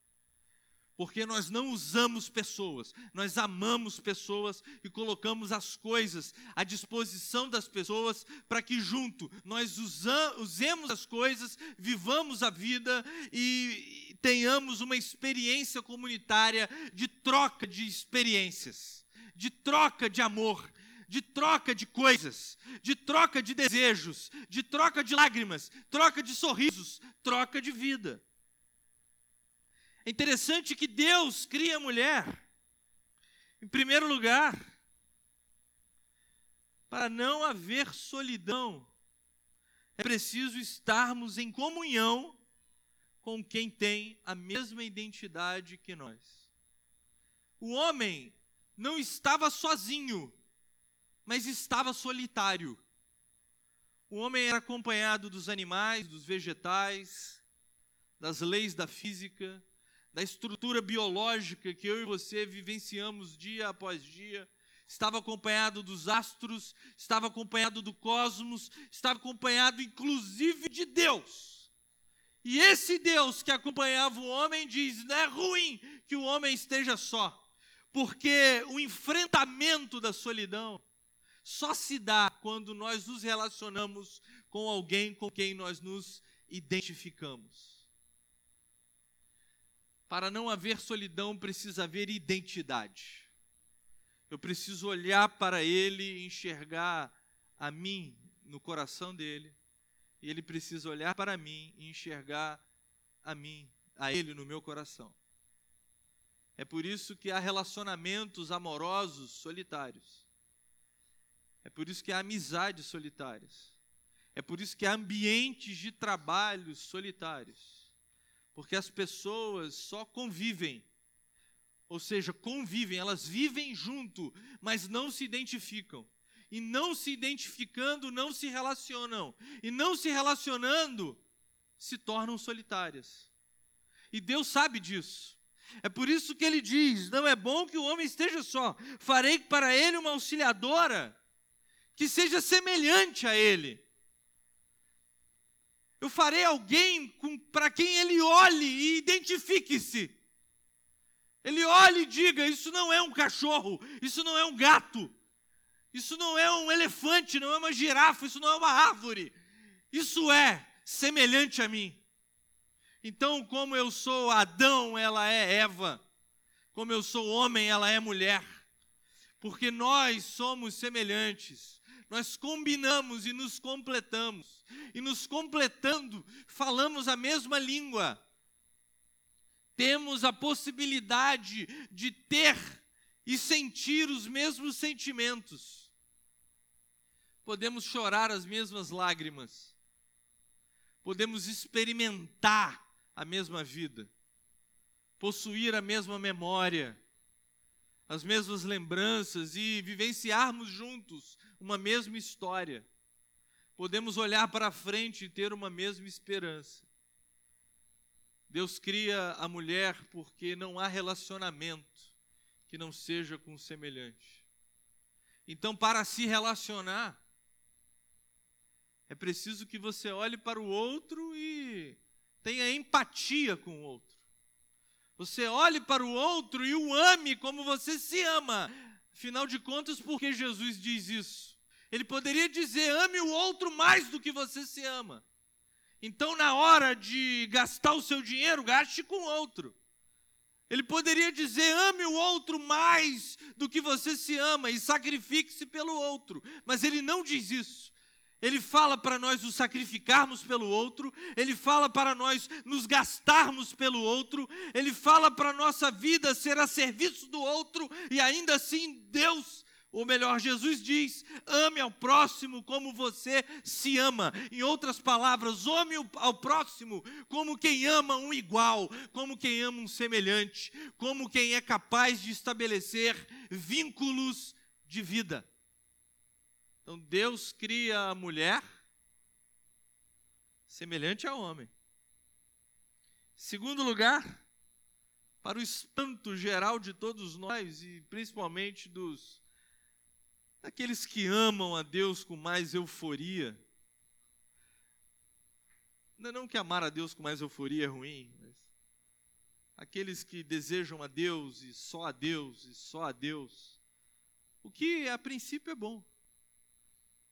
Porque 0.96 1.26
nós 1.26 1.50
não 1.50 1.72
usamos 1.72 2.30
pessoas, 2.30 2.94
nós 3.14 3.38
amamos 3.38 4.00
pessoas 4.00 4.64
e 4.84 4.90
colocamos 4.90 5.52
as 5.52 5.76
coisas 5.76 6.34
à 6.56 6.64
disposição 6.64 7.50
das 7.50 7.68
pessoas 7.68 8.26
para 8.48 8.62
que 8.62 8.80
junto 8.80 9.32
nós 9.44 9.78
usemos 9.78 10.92
as 10.92 11.06
coisas, 11.06 11.58
vivamos 11.78 12.44
a 12.44 12.50
vida 12.50 13.04
e 13.32 14.16
tenhamos 14.22 14.82
uma 14.82 14.96
experiência 14.96 15.82
comunitária 15.82 16.70
de 16.94 17.08
troca 17.08 17.68
de 17.68 17.86
experiências, 17.86 19.06
de 19.36 19.50
troca 19.50 20.10
de 20.10 20.22
amor, 20.22 20.72
de 21.08 21.22
troca 21.22 21.76
de 21.76 21.86
coisas, 21.86 22.58
de 22.82 22.96
troca 22.96 23.42
de 23.42 23.54
desejos, 23.54 24.32
de 24.50 24.64
troca 24.64 25.04
de 25.04 25.14
lágrimas, 25.14 25.72
troca 25.90 26.24
de 26.24 26.34
sorrisos, 26.34 27.02
troca 27.22 27.62
de 27.62 27.72
vida. 27.72 28.22
É 30.06 30.10
interessante 30.10 30.76
que 30.76 30.88
Deus 30.88 31.46
cria 31.46 31.78
a 31.78 31.80
mulher, 31.80 32.26
em 33.62 33.68
primeiro 33.68 34.08
lugar, 34.08 34.54
para 36.90 37.10
não 37.10 37.44
haver 37.44 37.94
solidão, 37.94 38.86
é 39.98 40.04
preciso 40.04 40.60
estarmos 40.60 41.38
em 41.38 41.52
comunhão 41.52 42.38
com 43.22 43.44
quem 43.44 43.70
tem 43.70 44.20
a 44.26 44.36
mesma 44.36 44.84
identidade 44.84 45.78
que 45.78 45.96
nós. 45.96 46.20
O 47.60 47.72
homem 47.72 48.34
não 48.76 49.00
estava 49.00 49.50
sozinho, 49.50 50.34
mas 51.26 51.46
estava 51.46 51.94
solitário. 51.94 52.78
O 54.10 54.18
homem 54.18 54.48
era 54.48 54.58
acompanhado 54.58 55.30
dos 55.30 55.48
animais, 55.48 56.08
dos 56.08 56.26
vegetais, 56.26 57.42
das 58.20 58.42
leis 58.42 58.74
da 58.74 58.86
física, 58.86 59.64
da 60.14 60.22
estrutura 60.22 60.82
biológica 60.82 61.74
que 61.74 61.88
eu 61.88 62.02
e 62.02 62.06
você 62.06 62.46
vivenciamos 62.46 63.36
dia 63.36 63.70
após 63.70 64.04
dia, 64.04 64.48
estava 64.88 65.18
acompanhado 65.18 65.82
dos 65.82 66.08
astros, 66.08 66.76
estava 66.96 67.28
acompanhado 67.28 67.82
do 67.82 67.94
cosmos, 67.94 68.70
estava 68.92 69.18
acompanhado 69.18 69.82
inclusive 69.82 70.70
de 70.70 70.86
Deus. 70.86 71.72
E 72.44 72.60
esse 72.60 73.00
Deus 73.00 73.42
que 73.42 73.52
acompanhava 73.52 74.20
o 74.20 74.28
homem 74.28 74.68
diz: 74.68 75.04
não 75.06 75.16
é 75.16 75.26
ruim 75.26 75.80
que 76.08 76.16
o 76.16 76.24
homem 76.24 76.54
esteja 76.54 76.96
só, 76.96 77.42
porque 77.92 78.64
o 78.68 78.80
enfrentamento 78.80 80.00
da 80.00 80.14
solidão 80.14 80.82
só 81.44 81.74
se 81.74 81.98
dá 81.98 82.30
quando 82.42 82.74
nós 82.76 83.08
nos 83.08 83.24
relacionamos 83.24 84.22
com 84.50 84.70
alguém 84.70 85.16
com 85.16 85.32
quem 85.32 85.54
nós 85.54 85.82
nos 85.82 86.22
identificamos. 86.48 87.73
Para 90.14 90.30
não 90.30 90.48
haver 90.48 90.80
solidão, 90.80 91.36
precisa 91.36 91.86
haver 91.86 92.08
identidade. 92.08 93.28
Eu 94.30 94.38
preciso 94.38 94.88
olhar 94.88 95.28
para 95.28 95.64
ele 95.64 96.04
e 96.04 96.28
enxergar 96.28 97.12
a 97.58 97.72
mim 97.72 98.16
no 98.46 98.60
coração 98.60 99.16
dele, 99.16 99.52
e 100.22 100.30
ele 100.30 100.44
precisa 100.44 100.88
olhar 100.88 101.16
para 101.16 101.36
mim 101.36 101.74
e 101.80 101.90
enxergar 101.90 102.64
a 103.24 103.34
mim, 103.34 103.68
a 103.96 104.14
ele 104.14 104.36
no 104.36 104.46
meu 104.46 104.62
coração. 104.62 105.12
É 106.58 106.64
por 106.64 106.86
isso 106.86 107.18
que 107.18 107.32
há 107.32 107.40
relacionamentos 107.40 108.52
amorosos 108.52 109.32
solitários. 109.32 110.28
É 111.64 111.72
por 111.72 111.90
isso 111.90 112.04
que 112.04 112.12
há 112.12 112.20
amizades 112.20 112.86
solitárias. 112.86 113.76
É 114.36 114.44
por 114.44 114.62
isso 114.62 114.78
que 114.78 114.86
há 114.86 114.94
ambientes 114.94 115.76
de 115.76 115.92
trabalho 115.92 116.76
solitários. 116.76 117.83
Porque 118.54 118.76
as 118.76 118.90
pessoas 118.90 119.76
só 119.76 120.06
convivem. 120.06 120.84
Ou 121.90 122.00
seja, 122.00 122.34
convivem, 122.34 122.98
elas 122.98 123.28
vivem 123.28 123.76
junto, 123.76 124.34
mas 124.62 124.88
não 124.88 125.12
se 125.12 125.24
identificam. 125.24 126.08
E 126.50 126.62
não 126.62 126.94
se 126.94 127.12
identificando, 127.12 128.12
não 128.12 128.32
se 128.32 128.48
relacionam. 128.48 129.34
E 129.62 129.72
não 129.72 129.96
se 129.96 130.10
relacionando, 130.10 131.18
se 131.78 131.98
tornam 131.98 132.38
solitárias. 132.38 133.30
E 134.12 134.22
Deus 134.22 134.48
sabe 134.48 134.80
disso. 134.80 135.38
É 135.82 135.90
por 135.90 136.08
isso 136.08 136.36
que 136.36 136.46
ele 136.46 136.62
diz: 136.62 137.10
não 137.10 137.28
é 137.28 137.36
bom 137.36 137.66
que 137.66 137.78
o 137.78 137.84
homem 137.84 138.06
esteja 138.06 138.44
só. 138.44 138.76
Farei 139.00 139.40
para 139.40 139.76
ele 139.76 139.98
uma 139.98 140.12
auxiliadora 140.12 141.16
que 141.96 142.08
seja 142.08 142.40
semelhante 142.42 143.26
a 143.26 143.36
ele. 143.36 143.83
Eu 146.04 146.10
farei 146.10 146.44
alguém 146.44 147.08
para 147.50 147.72
quem 147.72 147.88
ele 148.00 148.20
olhe 148.20 148.66
e 148.66 148.98
identifique-se. 148.98 150.14
Ele 151.42 151.64
olhe 151.64 152.02
e 152.02 152.06
diga: 152.06 152.46
Isso 152.46 152.74
não 152.74 152.92
é 152.92 153.02
um 153.02 153.10
cachorro, 153.10 153.80
isso 154.02 154.22
não 154.22 154.38
é 154.38 154.44
um 154.44 154.54
gato, 154.54 155.10
isso 155.94 156.18
não 156.18 156.38
é 156.38 156.52
um 156.52 156.70
elefante, 156.70 157.40
não 157.40 157.54
é 157.54 157.58
uma 157.58 157.72
girafa, 157.72 158.26
isso 158.26 158.38
não 158.42 158.52
é 158.52 158.56
uma 158.58 158.68
árvore. 158.68 159.32
Isso 159.94 160.30
é 160.30 160.70
semelhante 160.84 161.62
a 161.62 161.70
mim. 161.70 161.98
Então, 163.02 163.42
como 163.46 163.74
eu 163.74 163.90
sou 163.90 164.30
Adão, 164.30 164.98
ela 164.98 165.32
é 165.32 165.54
Eva. 165.54 166.06
Como 166.74 166.92
eu 166.92 167.02
sou 167.02 167.26
homem, 167.30 167.70
ela 167.70 167.90
é 167.90 168.02
mulher. 168.02 168.44
Porque 169.40 169.72
nós 169.72 170.26
somos 170.26 170.76
semelhantes. 170.76 171.82
Nós 172.10 172.36
combinamos 172.36 173.26
e 173.26 173.32
nos 173.32 173.58
completamos 173.58 174.63
e 174.94 175.02
nos 175.02 175.28
completando, 175.28 176.26
falamos 176.48 177.08
a 177.08 177.16
mesma 177.16 177.60
língua. 177.60 178.20
Temos 179.76 180.24
a 180.24 180.32
possibilidade 180.32 181.68
de 181.92 182.12
ter 182.12 182.56
e 183.26 183.38
sentir 183.38 184.10
os 184.10 184.28
mesmos 184.28 184.76
sentimentos. 184.78 185.92
Podemos 187.44 187.84
chorar 187.84 188.32
as 188.32 188.46
mesmas 188.46 188.90
lágrimas. 188.90 189.76
Podemos 191.04 191.48
experimentar 191.48 192.82
a 193.16 193.26
mesma 193.26 193.64
vida. 193.64 194.10
Possuir 195.18 195.74
a 195.74 195.82
mesma 195.82 196.20
memória, 196.20 196.98
as 198.08 198.24
mesmas 198.24 198.64
lembranças 198.64 199.56
e 199.56 199.82
vivenciarmos 199.82 200.70
juntos 200.70 201.38
uma 201.60 201.78
mesma 201.78 202.18
história 202.18 202.86
podemos 203.84 204.16
olhar 204.16 204.48
para 204.48 204.72
frente 204.72 205.26
e 205.26 205.30
ter 205.30 205.52
uma 205.52 205.70
mesma 205.70 206.08
esperança. 206.08 206.86
Deus 208.50 208.80
cria 208.80 209.34
a 209.34 209.46
mulher 209.46 210.02
porque 210.06 210.56
não 210.56 210.80
há 210.80 210.88
relacionamento 210.88 212.16
que 212.66 212.78
não 212.78 212.94
seja 212.94 213.38
com 213.38 213.56
o 213.56 213.60
semelhante. 213.60 214.48
Então, 215.46 215.76
para 215.76 216.06
se 216.06 216.26
relacionar, 216.26 217.22
é 219.10 219.16
preciso 219.16 219.68
que 219.68 219.78
você 219.78 220.14
olhe 220.14 220.38
para 220.38 220.62
o 220.62 220.66
outro 220.66 221.36
e 221.36 221.98
tenha 222.42 222.72
empatia 222.72 223.58
com 223.58 223.82
o 223.82 223.84
outro. 223.84 224.18
Você 225.18 225.46
olhe 225.46 225.82
para 225.82 226.06
o 226.06 226.14
outro 226.14 226.66
e 226.66 226.74
o 226.74 226.94
ame 226.94 227.36
como 227.36 227.66
você 227.66 228.00
se 228.00 228.24
ama. 228.24 228.72
Afinal 229.12 229.46
de 229.46 229.60
contas, 229.60 230.00
por 230.00 230.22
que 230.22 230.32
Jesus 230.32 230.82
diz 230.82 231.10
isso? 231.10 231.53
Ele 231.94 232.04
poderia 232.04 232.50
dizer: 232.50 232.90
ame 232.90 233.20
o 233.20 233.28
outro 233.28 233.70
mais 233.72 234.08
do 234.10 234.20
que 234.20 234.32
você 234.32 234.66
se 234.66 234.84
ama. 234.84 235.24
Então, 236.02 236.36
na 236.36 236.56
hora 236.56 236.96
de 236.96 237.48
gastar 237.52 237.94
o 237.94 238.02
seu 238.02 238.20
dinheiro, 238.20 238.64
gaste 238.64 239.04
com 239.04 239.22
outro. 239.22 239.76
Ele 240.72 240.82
poderia 240.82 241.32
dizer: 241.32 241.72
ame 241.72 242.04
o 242.04 242.14
outro 242.14 242.58
mais 242.58 243.38
do 243.56 243.70
que 243.70 243.80
você 243.80 244.18
se 244.18 244.36
ama 244.40 244.72
e 244.72 244.80
sacrifique-se 244.80 245.68
pelo 245.68 245.94
outro. 245.94 246.42
Mas 246.66 246.84
ele 246.84 247.00
não 247.00 247.24
diz 247.24 247.52
isso. 247.52 247.94
Ele 248.42 248.60
fala 248.60 248.98
para 248.98 249.20
nós 249.20 249.44
nos 249.44 249.54
sacrificarmos 249.54 250.42
pelo 250.42 250.68
outro, 250.68 251.14
ele 251.38 251.56
fala 251.56 251.88
para 251.88 252.16
nós 252.16 252.50
nos 252.66 252.88
gastarmos 252.88 253.72
pelo 253.72 254.02
outro, 254.02 254.50
ele 254.74 254.92
fala 254.92 255.30
para 255.30 255.52
a 255.52 255.54
nossa 255.54 255.92
vida 255.92 256.34
ser 256.34 256.58
a 256.58 256.66
serviço 256.66 257.28
do 257.28 257.40
outro, 257.40 257.88
e 258.10 258.20
ainda 258.20 258.56
assim 258.56 259.00
Deus 259.12 259.64
ou 259.94 260.08
melhor, 260.08 260.40
Jesus 260.40 260.82
diz: 260.82 261.24
ame 261.46 261.80
ao 261.80 261.92
próximo 261.92 262.64
como 262.64 262.92
você 262.92 263.46
se 263.64 264.00
ama. 264.00 264.34
Em 264.52 264.64
outras 264.64 265.00
palavras, 265.00 265.68
ame 265.68 265.96
ao 266.16 266.34
próximo 266.34 267.04
como 267.30 267.56
quem 267.56 267.86
ama 267.86 268.18
um 268.18 268.34
igual, 268.34 268.90
como 269.12 269.38
quem 269.38 269.62
ama 269.62 269.80
um 269.80 269.88
semelhante, 269.88 270.74
como 270.98 271.30
quem 271.30 271.54
é 271.54 271.62
capaz 271.62 272.20
de 272.20 272.32
estabelecer 272.32 273.16
vínculos 273.52 274.56
de 274.88 275.04
vida. 275.04 275.48
Então 276.82 276.98
Deus 276.98 277.52
cria 277.52 278.10
a 278.10 278.16
mulher 278.16 278.64
semelhante 280.68 281.28
ao 281.28 281.40
homem. 281.40 281.70
Segundo 283.36 283.84
lugar, 283.84 284.44
para 285.44 285.60
o 285.60 285.62
espanto 285.62 286.36
geral 286.36 286.80
de 286.80 286.96
todos 286.96 287.38
nós 287.38 287.84
e 287.84 288.02
principalmente 288.10 288.90
dos 288.90 289.43
Aqueles 290.64 291.06
que 291.06 291.28
amam 291.28 291.76
a 291.76 291.84
Deus 291.84 292.24
com 292.24 292.38
mais 292.38 292.74
euforia. 292.74 293.56
Não 296.18 296.30
é 296.30 296.34
não 296.34 296.48
que 296.48 296.58
amar 296.58 296.82
a 296.82 296.90
Deus 296.90 297.14
com 297.14 297.22
mais 297.22 297.42
euforia 297.42 297.84
é 297.84 297.88
ruim, 297.88 298.34
mas 298.40 298.56
aqueles 299.76 300.24
que 300.24 300.42
desejam 300.42 301.04
a 301.04 301.08
Deus 301.08 301.62
e 301.64 301.74
só 301.74 302.06
a 302.06 302.14
Deus 302.14 302.64
e 302.64 302.74
só 302.74 303.04
a 303.04 303.12
Deus, 303.12 303.78
o 304.64 304.72
que 304.72 305.10
a 305.10 305.18
princípio 305.18 305.70
é 305.70 305.76
bom. 305.76 306.02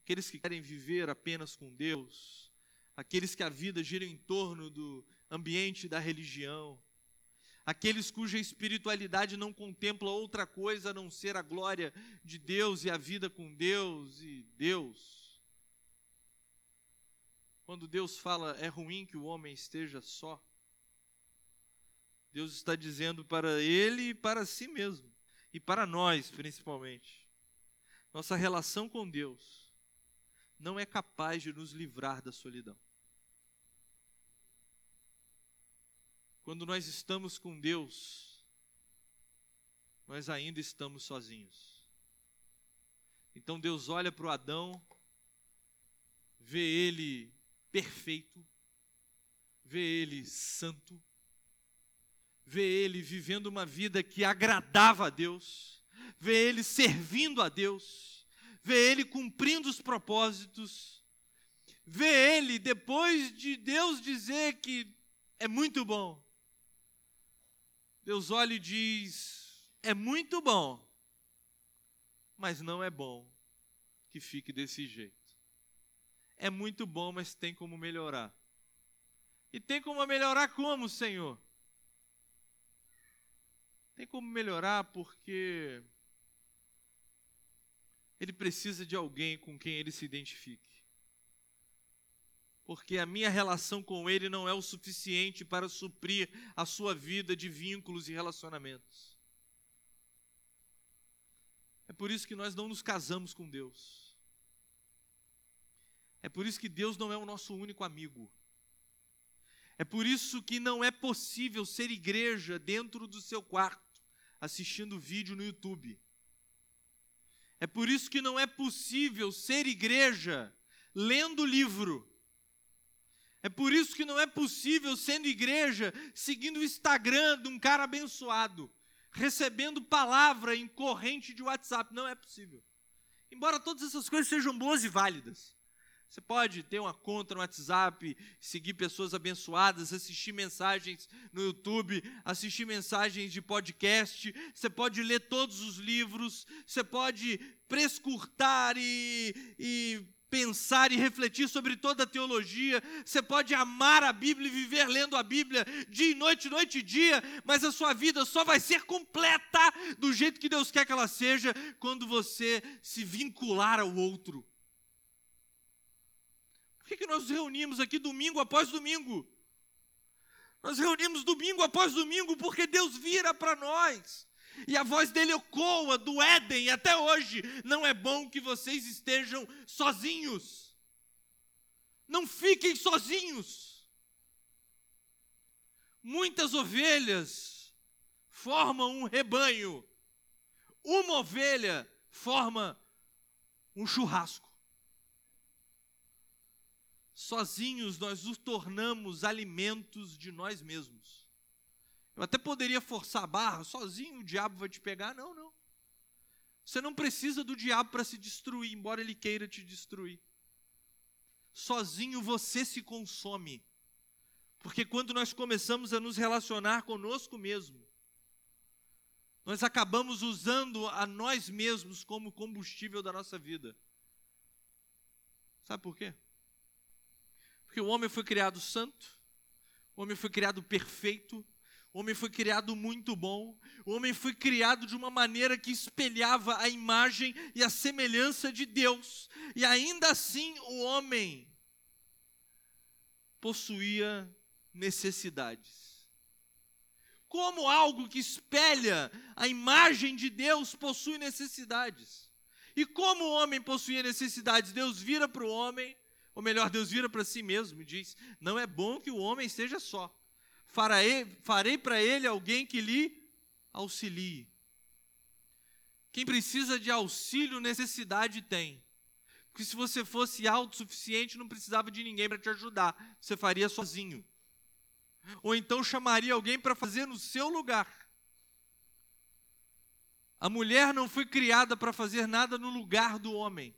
Aqueles 0.03 0.29
que 0.29 0.37
querem 0.37 0.61
viver 0.61 1.09
apenas 1.09 1.55
com 1.55 1.73
Deus, 1.73 2.51
aqueles 2.97 3.33
que 3.33 3.43
a 3.43 3.49
vida 3.49 3.81
gira 3.81 4.03
em 4.03 4.17
torno 4.17 4.69
do 4.69 5.05
ambiente 5.29 5.87
da 5.87 5.99
religião, 5.99 6.77
aqueles 7.71 8.11
cuja 8.11 8.37
espiritualidade 8.37 9.37
não 9.37 9.53
contempla 9.53 10.11
outra 10.11 10.45
coisa 10.45 10.89
a 10.89 10.93
não 10.93 11.09
ser 11.09 11.37
a 11.37 11.41
glória 11.41 11.93
de 12.23 12.37
Deus 12.37 12.83
e 12.83 12.89
a 12.89 12.97
vida 12.97 13.29
com 13.29 13.55
Deus 13.55 14.21
e 14.21 14.43
Deus. 14.57 15.41
Quando 17.65 17.87
Deus 17.87 18.17
fala 18.17 18.57
é 18.59 18.67
ruim 18.67 19.05
que 19.05 19.15
o 19.15 19.23
homem 19.23 19.53
esteja 19.53 20.01
só, 20.01 20.43
Deus 22.33 22.53
está 22.53 22.75
dizendo 22.75 23.23
para 23.23 23.61
ele 23.61 24.09
e 24.09 24.13
para 24.13 24.45
si 24.45 24.67
mesmo, 24.67 25.09
e 25.53 25.59
para 25.59 25.85
nós 25.85 26.29
principalmente. 26.29 27.25
Nossa 28.13 28.35
relação 28.35 28.89
com 28.89 29.09
Deus 29.09 29.71
não 30.59 30.77
é 30.77 30.85
capaz 30.85 31.41
de 31.41 31.53
nos 31.53 31.71
livrar 31.71 32.21
da 32.21 32.33
solidão. 32.33 32.77
Quando 36.51 36.65
nós 36.65 36.85
estamos 36.85 37.37
com 37.37 37.57
Deus, 37.57 38.43
nós 40.05 40.27
ainda 40.27 40.59
estamos 40.59 41.03
sozinhos. 41.03 41.81
Então 43.33 43.57
Deus 43.57 43.87
olha 43.87 44.11
para 44.11 44.25
o 44.25 44.29
Adão, 44.29 44.85
vê 46.41 46.59
ele 46.59 47.33
perfeito, 47.71 48.45
vê 49.63 50.01
ele 50.01 50.25
santo, 50.25 51.01
vê 52.45 52.83
ele 52.83 53.01
vivendo 53.01 53.47
uma 53.47 53.65
vida 53.65 54.03
que 54.03 54.25
agradava 54.25 55.07
a 55.07 55.09
Deus, 55.09 55.81
vê 56.19 56.49
ele 56.49 56.65
servindo 56.65 57.41
a 57.41 57.47
Deus, 57.47 58.27
vê 58.61 58.91
ele 58.91 59.05
cumprindo 59.05 59.69
os 59.69 59.81
propósitos, 59.81 61.01
vê 61.85 62.35
ele, 62.35 62.59
depois 62.59 63.31
de 63.37 63.55
Deus 63.55 64.01
dizer 64.01 64.59
que 64.59 64.93
é 65.39 65.47
muito 65.47 65.85
bom, 65.85 66.21
Deus 68.03 68.31
olha 68.31 68.53
e 68.53 68.59
diz: 68.59 69.69
é 69.83 69.93
muito 69.93 70.41
bom, 70.41 70.85
mas 72.37 72.61
não 72.61 72.83
é 72.83 72.89
bom 72.89 73.29
que 74.09 74.19
fique 74.19 74.51
desse 74.51 74.87
jeito. 74.87 75.15
É 76.37 76.49
muito 76.49 76.85
bom, 76.87 77.11
mas 77.11 77.35
tem 77.35 77.53
como 77.53 77.77
melhorar. 77.77 78.33
E 79.53 79.59
tem 79.59 79.81
como 79.81 80.05
melhorar 80.07 80.47
como, 80.49 80.89
Senhor? 80.89 81.39
Tem 83.95 84.07
como 84.07 84.27
melhorar 84.27 84.85
porque 84.85 85.83
ele 88.19 88.33
precisa 88.33 88.85
de 88.85 88.95
alguém 88.95 89.37
com 89.37 89.57
quem 89.59 89.73
ele 89.73 89.91
se 89.91 90.05
identifique. 90.05 90.80
Porque 92.65 92.97
a 92.97 93.05
minha 93.05 93.29
relação 93.29 93.81
com 93.81 94.09
ele 94.09 94.29
não 94.29 94.47
é 94.47 94.53
o 94.53 94.61
suficiente 94.61 95.43
para 95.43 95.67
suprir 95.67 96.29
a 96.55 96.65
sua 96.65 96.93
vida 96.93 97.35
de 97.35 97.49
vínculos 97.49 98.07
e 98.07 98.13
relacionamentos. 98.13 99.17
É 101.87 101.93
por 101.93 102.09
isso 102.09 102.27
que 102.27 102.35
nós 102.35 102.55
não 102.55 102.69
nos 102.69 102.81
casamos 102.81 103.33
com 103.33 103.49
Deus. 103.49 104.15
É 106.23 106.29
por 106.29 106.45
isso 106.45 106.59
que 106.59 106.69
Deus 106.69 106.97
não 106.97 107.11
é 107.11 107.17
o 107.17 107.25
nosso 107.25 107.55
único 107.55 107.83
amigo. 107.83 108.31
É 109.77 109.83
por 109.83 110.05
isso 110.05 110.43
que 110.43 110.59
não 110.59 110.83
é 110.83 110.91
possível 110.91 111.65
ser 111.65 111.89
igreja 111.89 112.59
dentro 112.59 113.07
do 113.07 113.19
seu 113.19 113.41
quarto, 113.41 114.01
assistindo 114.39 114.99
vídeo 114.99 115.35
no 115.35 115.43
YouTube. 115.43 115.99
É 117.59 117.65
por 117.65 117.89
isso 117.89 118.09
que 118.09 118.21
não 118.21 118.39
é 118.39 118.45
possível 118.45 119.31
ser 119.31 119.65
igreja 119.65 120.55
lendo 120.93 121.45
livro. 121.45 122.10
É 123.43 123.49
por 123.49 123.73
isso 123.73 123.95
que 123.95 124.05
não 124.05 124.19
é 124.19 124.27
possível, 124.27 124.95
sendo 124.95 125.27
igreja, 125.27 125.93
seguindo 126.13 126.59
o 126.59 126.63
Instagram 126.63 127.41
de 127.41 127.47
um 127.47 127.57
cara 127.57 127.83
abençoado, 127.83 128.71
recebendo 129.11 129.81
palavra 129.81 130.55
em 130.55 130.67
corrente 130.67 131.33
de 131.33 131.41
WhatsApp. 131.41 131.93
Não 131.93 132.07
é 132.07 132.13
possível. 132.13 132.63
Embora 133.31 133.59
todas 133.59 133.83
essas 133.83 134.09
coisas 134.09 134.27
sejam 134.27 134.57
boas 134.57 134.83
e 134.83 134.89
válidas. 134.89 135.55
Você 136.11 136.19
pode 136.19 136.61
ter 136.63 136.77
uma 136.77 136.93
conta 136.93 137.33
no 137.33 137.39
WhatsApp, 137.39 138.17
seguir 138.37 138.73
pessoas 138.73 139.13
abençoadas, 139.13 139.93
assistir 139.93 140.33
mensagens 140.33 141.07
no 141.31 141.41
YouTube, 141.41 142.03
assistir 142.25 142.65
mensagens 142.65 143.31
de 143.31 143.41
podcast, 143.41 144.35
você 144.53 144.69
pode 144.69 145.01
ler 145.01 145.21
todos 145.21 145.61
os 145.61 145.77
livros, 145.77 146.45
você 146.67 146.83
pode 146.83 147.37
prescurtar 147.69 148.75
e, 148.77 149.33
e 149.57 150.05
pensar 150.31 150.91
e 150.91 150.95
refletir 150.95 151.47
sobre 151.47 151.75
toda 151.75 152.03
a 152.03 152.07
teologia, 152.07 152.81
você 153.05 153.21
pode 153.21 153.53
amar 153.53 154.01
a 154.01 154.11
Bíblia 154.11 154.47
e 154.47 154.51
viver 154.51 154.87
lendo 154.87 155.15
a 155.15 155.21
Bíblia 155.21 155.63
dia 155.89 156.11
e 156.11 156.15
noite, 156.15 156.49
noite 156.49 156.79
e 156.79 156.81
dia, 156.81 157.21
mas 157.45 157.63
a 157.63 157.71
sua 157.71 157.93
vida 157.93 158.25
só 158.25 158.43
vai 158.43 158.59
ser 158.59 158.83
completa 158.85 159.59
do 159.99 160.11
jeito 160.11 160.39
que 160.39 160.49
Deus 160.49 160.71
quer 160.71 160.85
que 160.85 160.91
ela 160.91 161.07
seja 161.07 161.53
quando 161.79 162.07
você 162.07 162.63
se 162.81 163.03
vincular 163.03 163.79
ao 163.79 163.93
outro 163.93 164.43
que, 166.91 166.97
que 166.97 167.07
nós 167.07 167.21
nos 167.21 167.29
reunimos 167.29 167.79
aqui 167.79 167.97
domingo 167.97 168.39
após 168.39 168.69
domingo? 168.69 169.25
Nós 170.61 170.77
reunimos 170.77 171.23
domingo 171.23 171.63
após 171.63 171.93
domingo 171.93 172.35
porque 172.35 172.67
Deus 172.67 172.97
vira 172.97 173.33
para 173.33 173.55
nós. 173.55 174.27
E 174.67 174.77
a 174.77 174.83
voz 174.83 175.11
dele 175.11 175.33
ecoa 175.33 175.97
do 175.97 176.21
Éden 176.21 176.69
até 176.69 176.95
hoje. 176.95 177.41
Não 177.63 177.85
é 177.85 177.93
bom 177.93 178.29
que 178.29 178.39
vocês 178.39 178.85
estejam 178.85 179.47
sozinhos. 179.65 180.75
Não 182.07 182.27
fiquem 182.27 182.75
sozinhos. 182.75 183.87
Muitas 186.03 186.53
ovelhas 186.53 187.73
formam 188.29 189.01
um 189.01 189.03
rebanho. 189.05 189.87
Uma 190.83 191.19
ovelha 191.19 191.89
forma 192.09 192.79
um 193.75 193.85
churrasco. 193.85 194.51
Sozinhos 197.13 197.99
nós 197.99 198.23
nos 198.23 198.37
tornamos 198.37 199.23
alimentos 199.23 200.17
de 200.17 200.31
nós 200.31 200.61
mesmos. 200.61 201.20
Eu 202.15 202.23
até 202.23 202.37
poderia 202.37 202.81
forçar 202.81 203.23
a 203.23 203.27
barra, 203.27 203.63
sozinho 203.63 204.19
o 204.19 204.23
diabo 204.23 204.57
vai 204.57 204.69
te 204.69 204.79
pegar. 204.79 205.15
Não, 205.15 205.33
não. 205.33 205.53
Você 206.65 206.81
não 206.81 206.93
precisa 206.93 207.43
do 207.43 207.55
diabo 207.55 207.89
para 207.89 208.03
se 208.03 208.17
destruir, 208.17 208.73
embora 208.73 209.01
ele 209.01 209.15
queira 209.15 209.47
te 209.47 209.63
destruir. 209.63 210.21
Sozinho 211.53 212.21
você 212.21 212.63
se 212.63 212.81
consome. 212.81 213.63
Porque 214.59 214.85
quando 214.85 215.13
nós 215.13 215.33
começamos 215.33 215.91
a 215.91 215.99
nos 215.99 216.17
relacionar 216.17 216.83
conosco 216.83 217.37
mesmo, 217.37 217.85
nós 219.43 219.63
acabamos 219.63 220.21
usando 220.21 220.87
a 220.89 221.07
nós 221.07 221.49
mesmos 221.49 222.03
como 222.03 222.31
combustível 222.31 223.01
da 223.01 223.11
nossa 223.11 223.39
vida. 223.39 223.75
Sabe 225.63 225.81
por 225.81 225.95
quê? 225.95 226.13
Porque 227.65 227.81
o 227.81 227.87
homem 227.87 228.09
foi 228.09 228.23
criado 228.23 228.59
santo, 228.59 229.19
o 229.95 230.03
homem 230.03 230.15
foi 230.15 230.29
criado 230.29 230.61
perfeito, 230.61 231.45
o 231.93 231.99
homem 231.99 232.15
foi 232.15 232.29
criado 232.29 232.75
muito 232.75 233.15
bom, 233.15 233.57
o 233.85 233.91
homem 233.91 234.13
foi 234.13 234.33
criado 234.33 234.87
de 234.87 234.95
uma 234.95 235.09
maneira 235.09 235.57
que 235.57 235.71
espelhava 235.71 236.57
a 236.59 236.69
imagem 236.69 237.35
e 237.53 237.63
a 237.63 237.69
semelhança 237.69 238.51
de 238.51 238.65
Deus, 238.65 239.29
e 239.55 239.65
ainda 239.65 240.11
assim 240.11 240.57
o 240.59 240.81
homem 240.83 241.47
possuía 243.39 244.29
necessidades. 244.73 246.07
Como 247.27 247.67
algo 247.67 248.09
que 248.09 248.19
espelha 248.19 249.11
a 249.35 249.47
imagem 249.47 250.15
de 250.15 250.29
Deus 250.29 250.75
possui 250.75 251.17
necessidades. 251.17 252.29
E 252.75 252.85
como 252.85 253.23
o 253.23 253.31
homem 253.31 253.61
possuía 253.61 254.03
necessidades, 254.03 254.73
Deus 254.73 254.99
vira 254.99 255.27
para 255.27 255.45
o 255.45 255.49
homem 255.49 255.95
ou 256.33 256.41
melhor, 256.41 256.69
Deus 256.69 256.89
vira 256.89 257.09
para 257.09 257.23
si 257.23 257.43
mesmo 257.43 257.81
e 257.81 257.85
diz: 257.85 258.15
Não 258.39 258.57
é 258.57 258.65
bom 258.65 258.99
que 258.99 259.11
o 259.11 259.17
homem 259.17 259.45
esteja 259.45 259.79
só. 259.79 260.13
Farei, 260.71 261.77
para 261.77 262.01
ele 262.01 262.25
alguém 262.25 262.65
que 262.65 262.79
lhe 262.79 263.29
auxilie. 263.73 264.47
Quem 266.11 266.25
precisa 266.25 266.79
de 266.79 266.89
auxílio, 266.89 267.59
necessidade 267.59 268.41
tem. 268.41 268.83
Porque 269.51 269.65
se 269.65 269.75
você 269.75 270.05
fosse 270.05 270.47
autossuficiente, 270.47 271.37
não 271.37 271.47
precisava 271.47 271.91
de 271.91 272.03
ninguém 272.03 272.29
para 272.29 272.37
te 272.37 272.49
ajudar. 272.49 272.95
Você 273.19 273.35
faria 273.35 273.67
sozinho. 273.67 274.25
Ou 275.43 275.53
então 275.53 275.83
chamaria 275.83 276.33
alguém 276.33 276.57
para 276.57 276.73
fazer 276.73 277.05
no 277.05 277.17
seu 277.17 277.49
lugar. 277.49 277.87
A 280.39 280.49
mulher 280.49 280.93
não 280.93 281.07
foi 281.07 281.25
criada 281.25 281.75
para 281.75 281.93
fazer 281.93 282.27
nada 282.27 282.57
no 282.57 282.69
lugar 282.69 283.19
do 283.19 283.33
homem. 283.33 283.75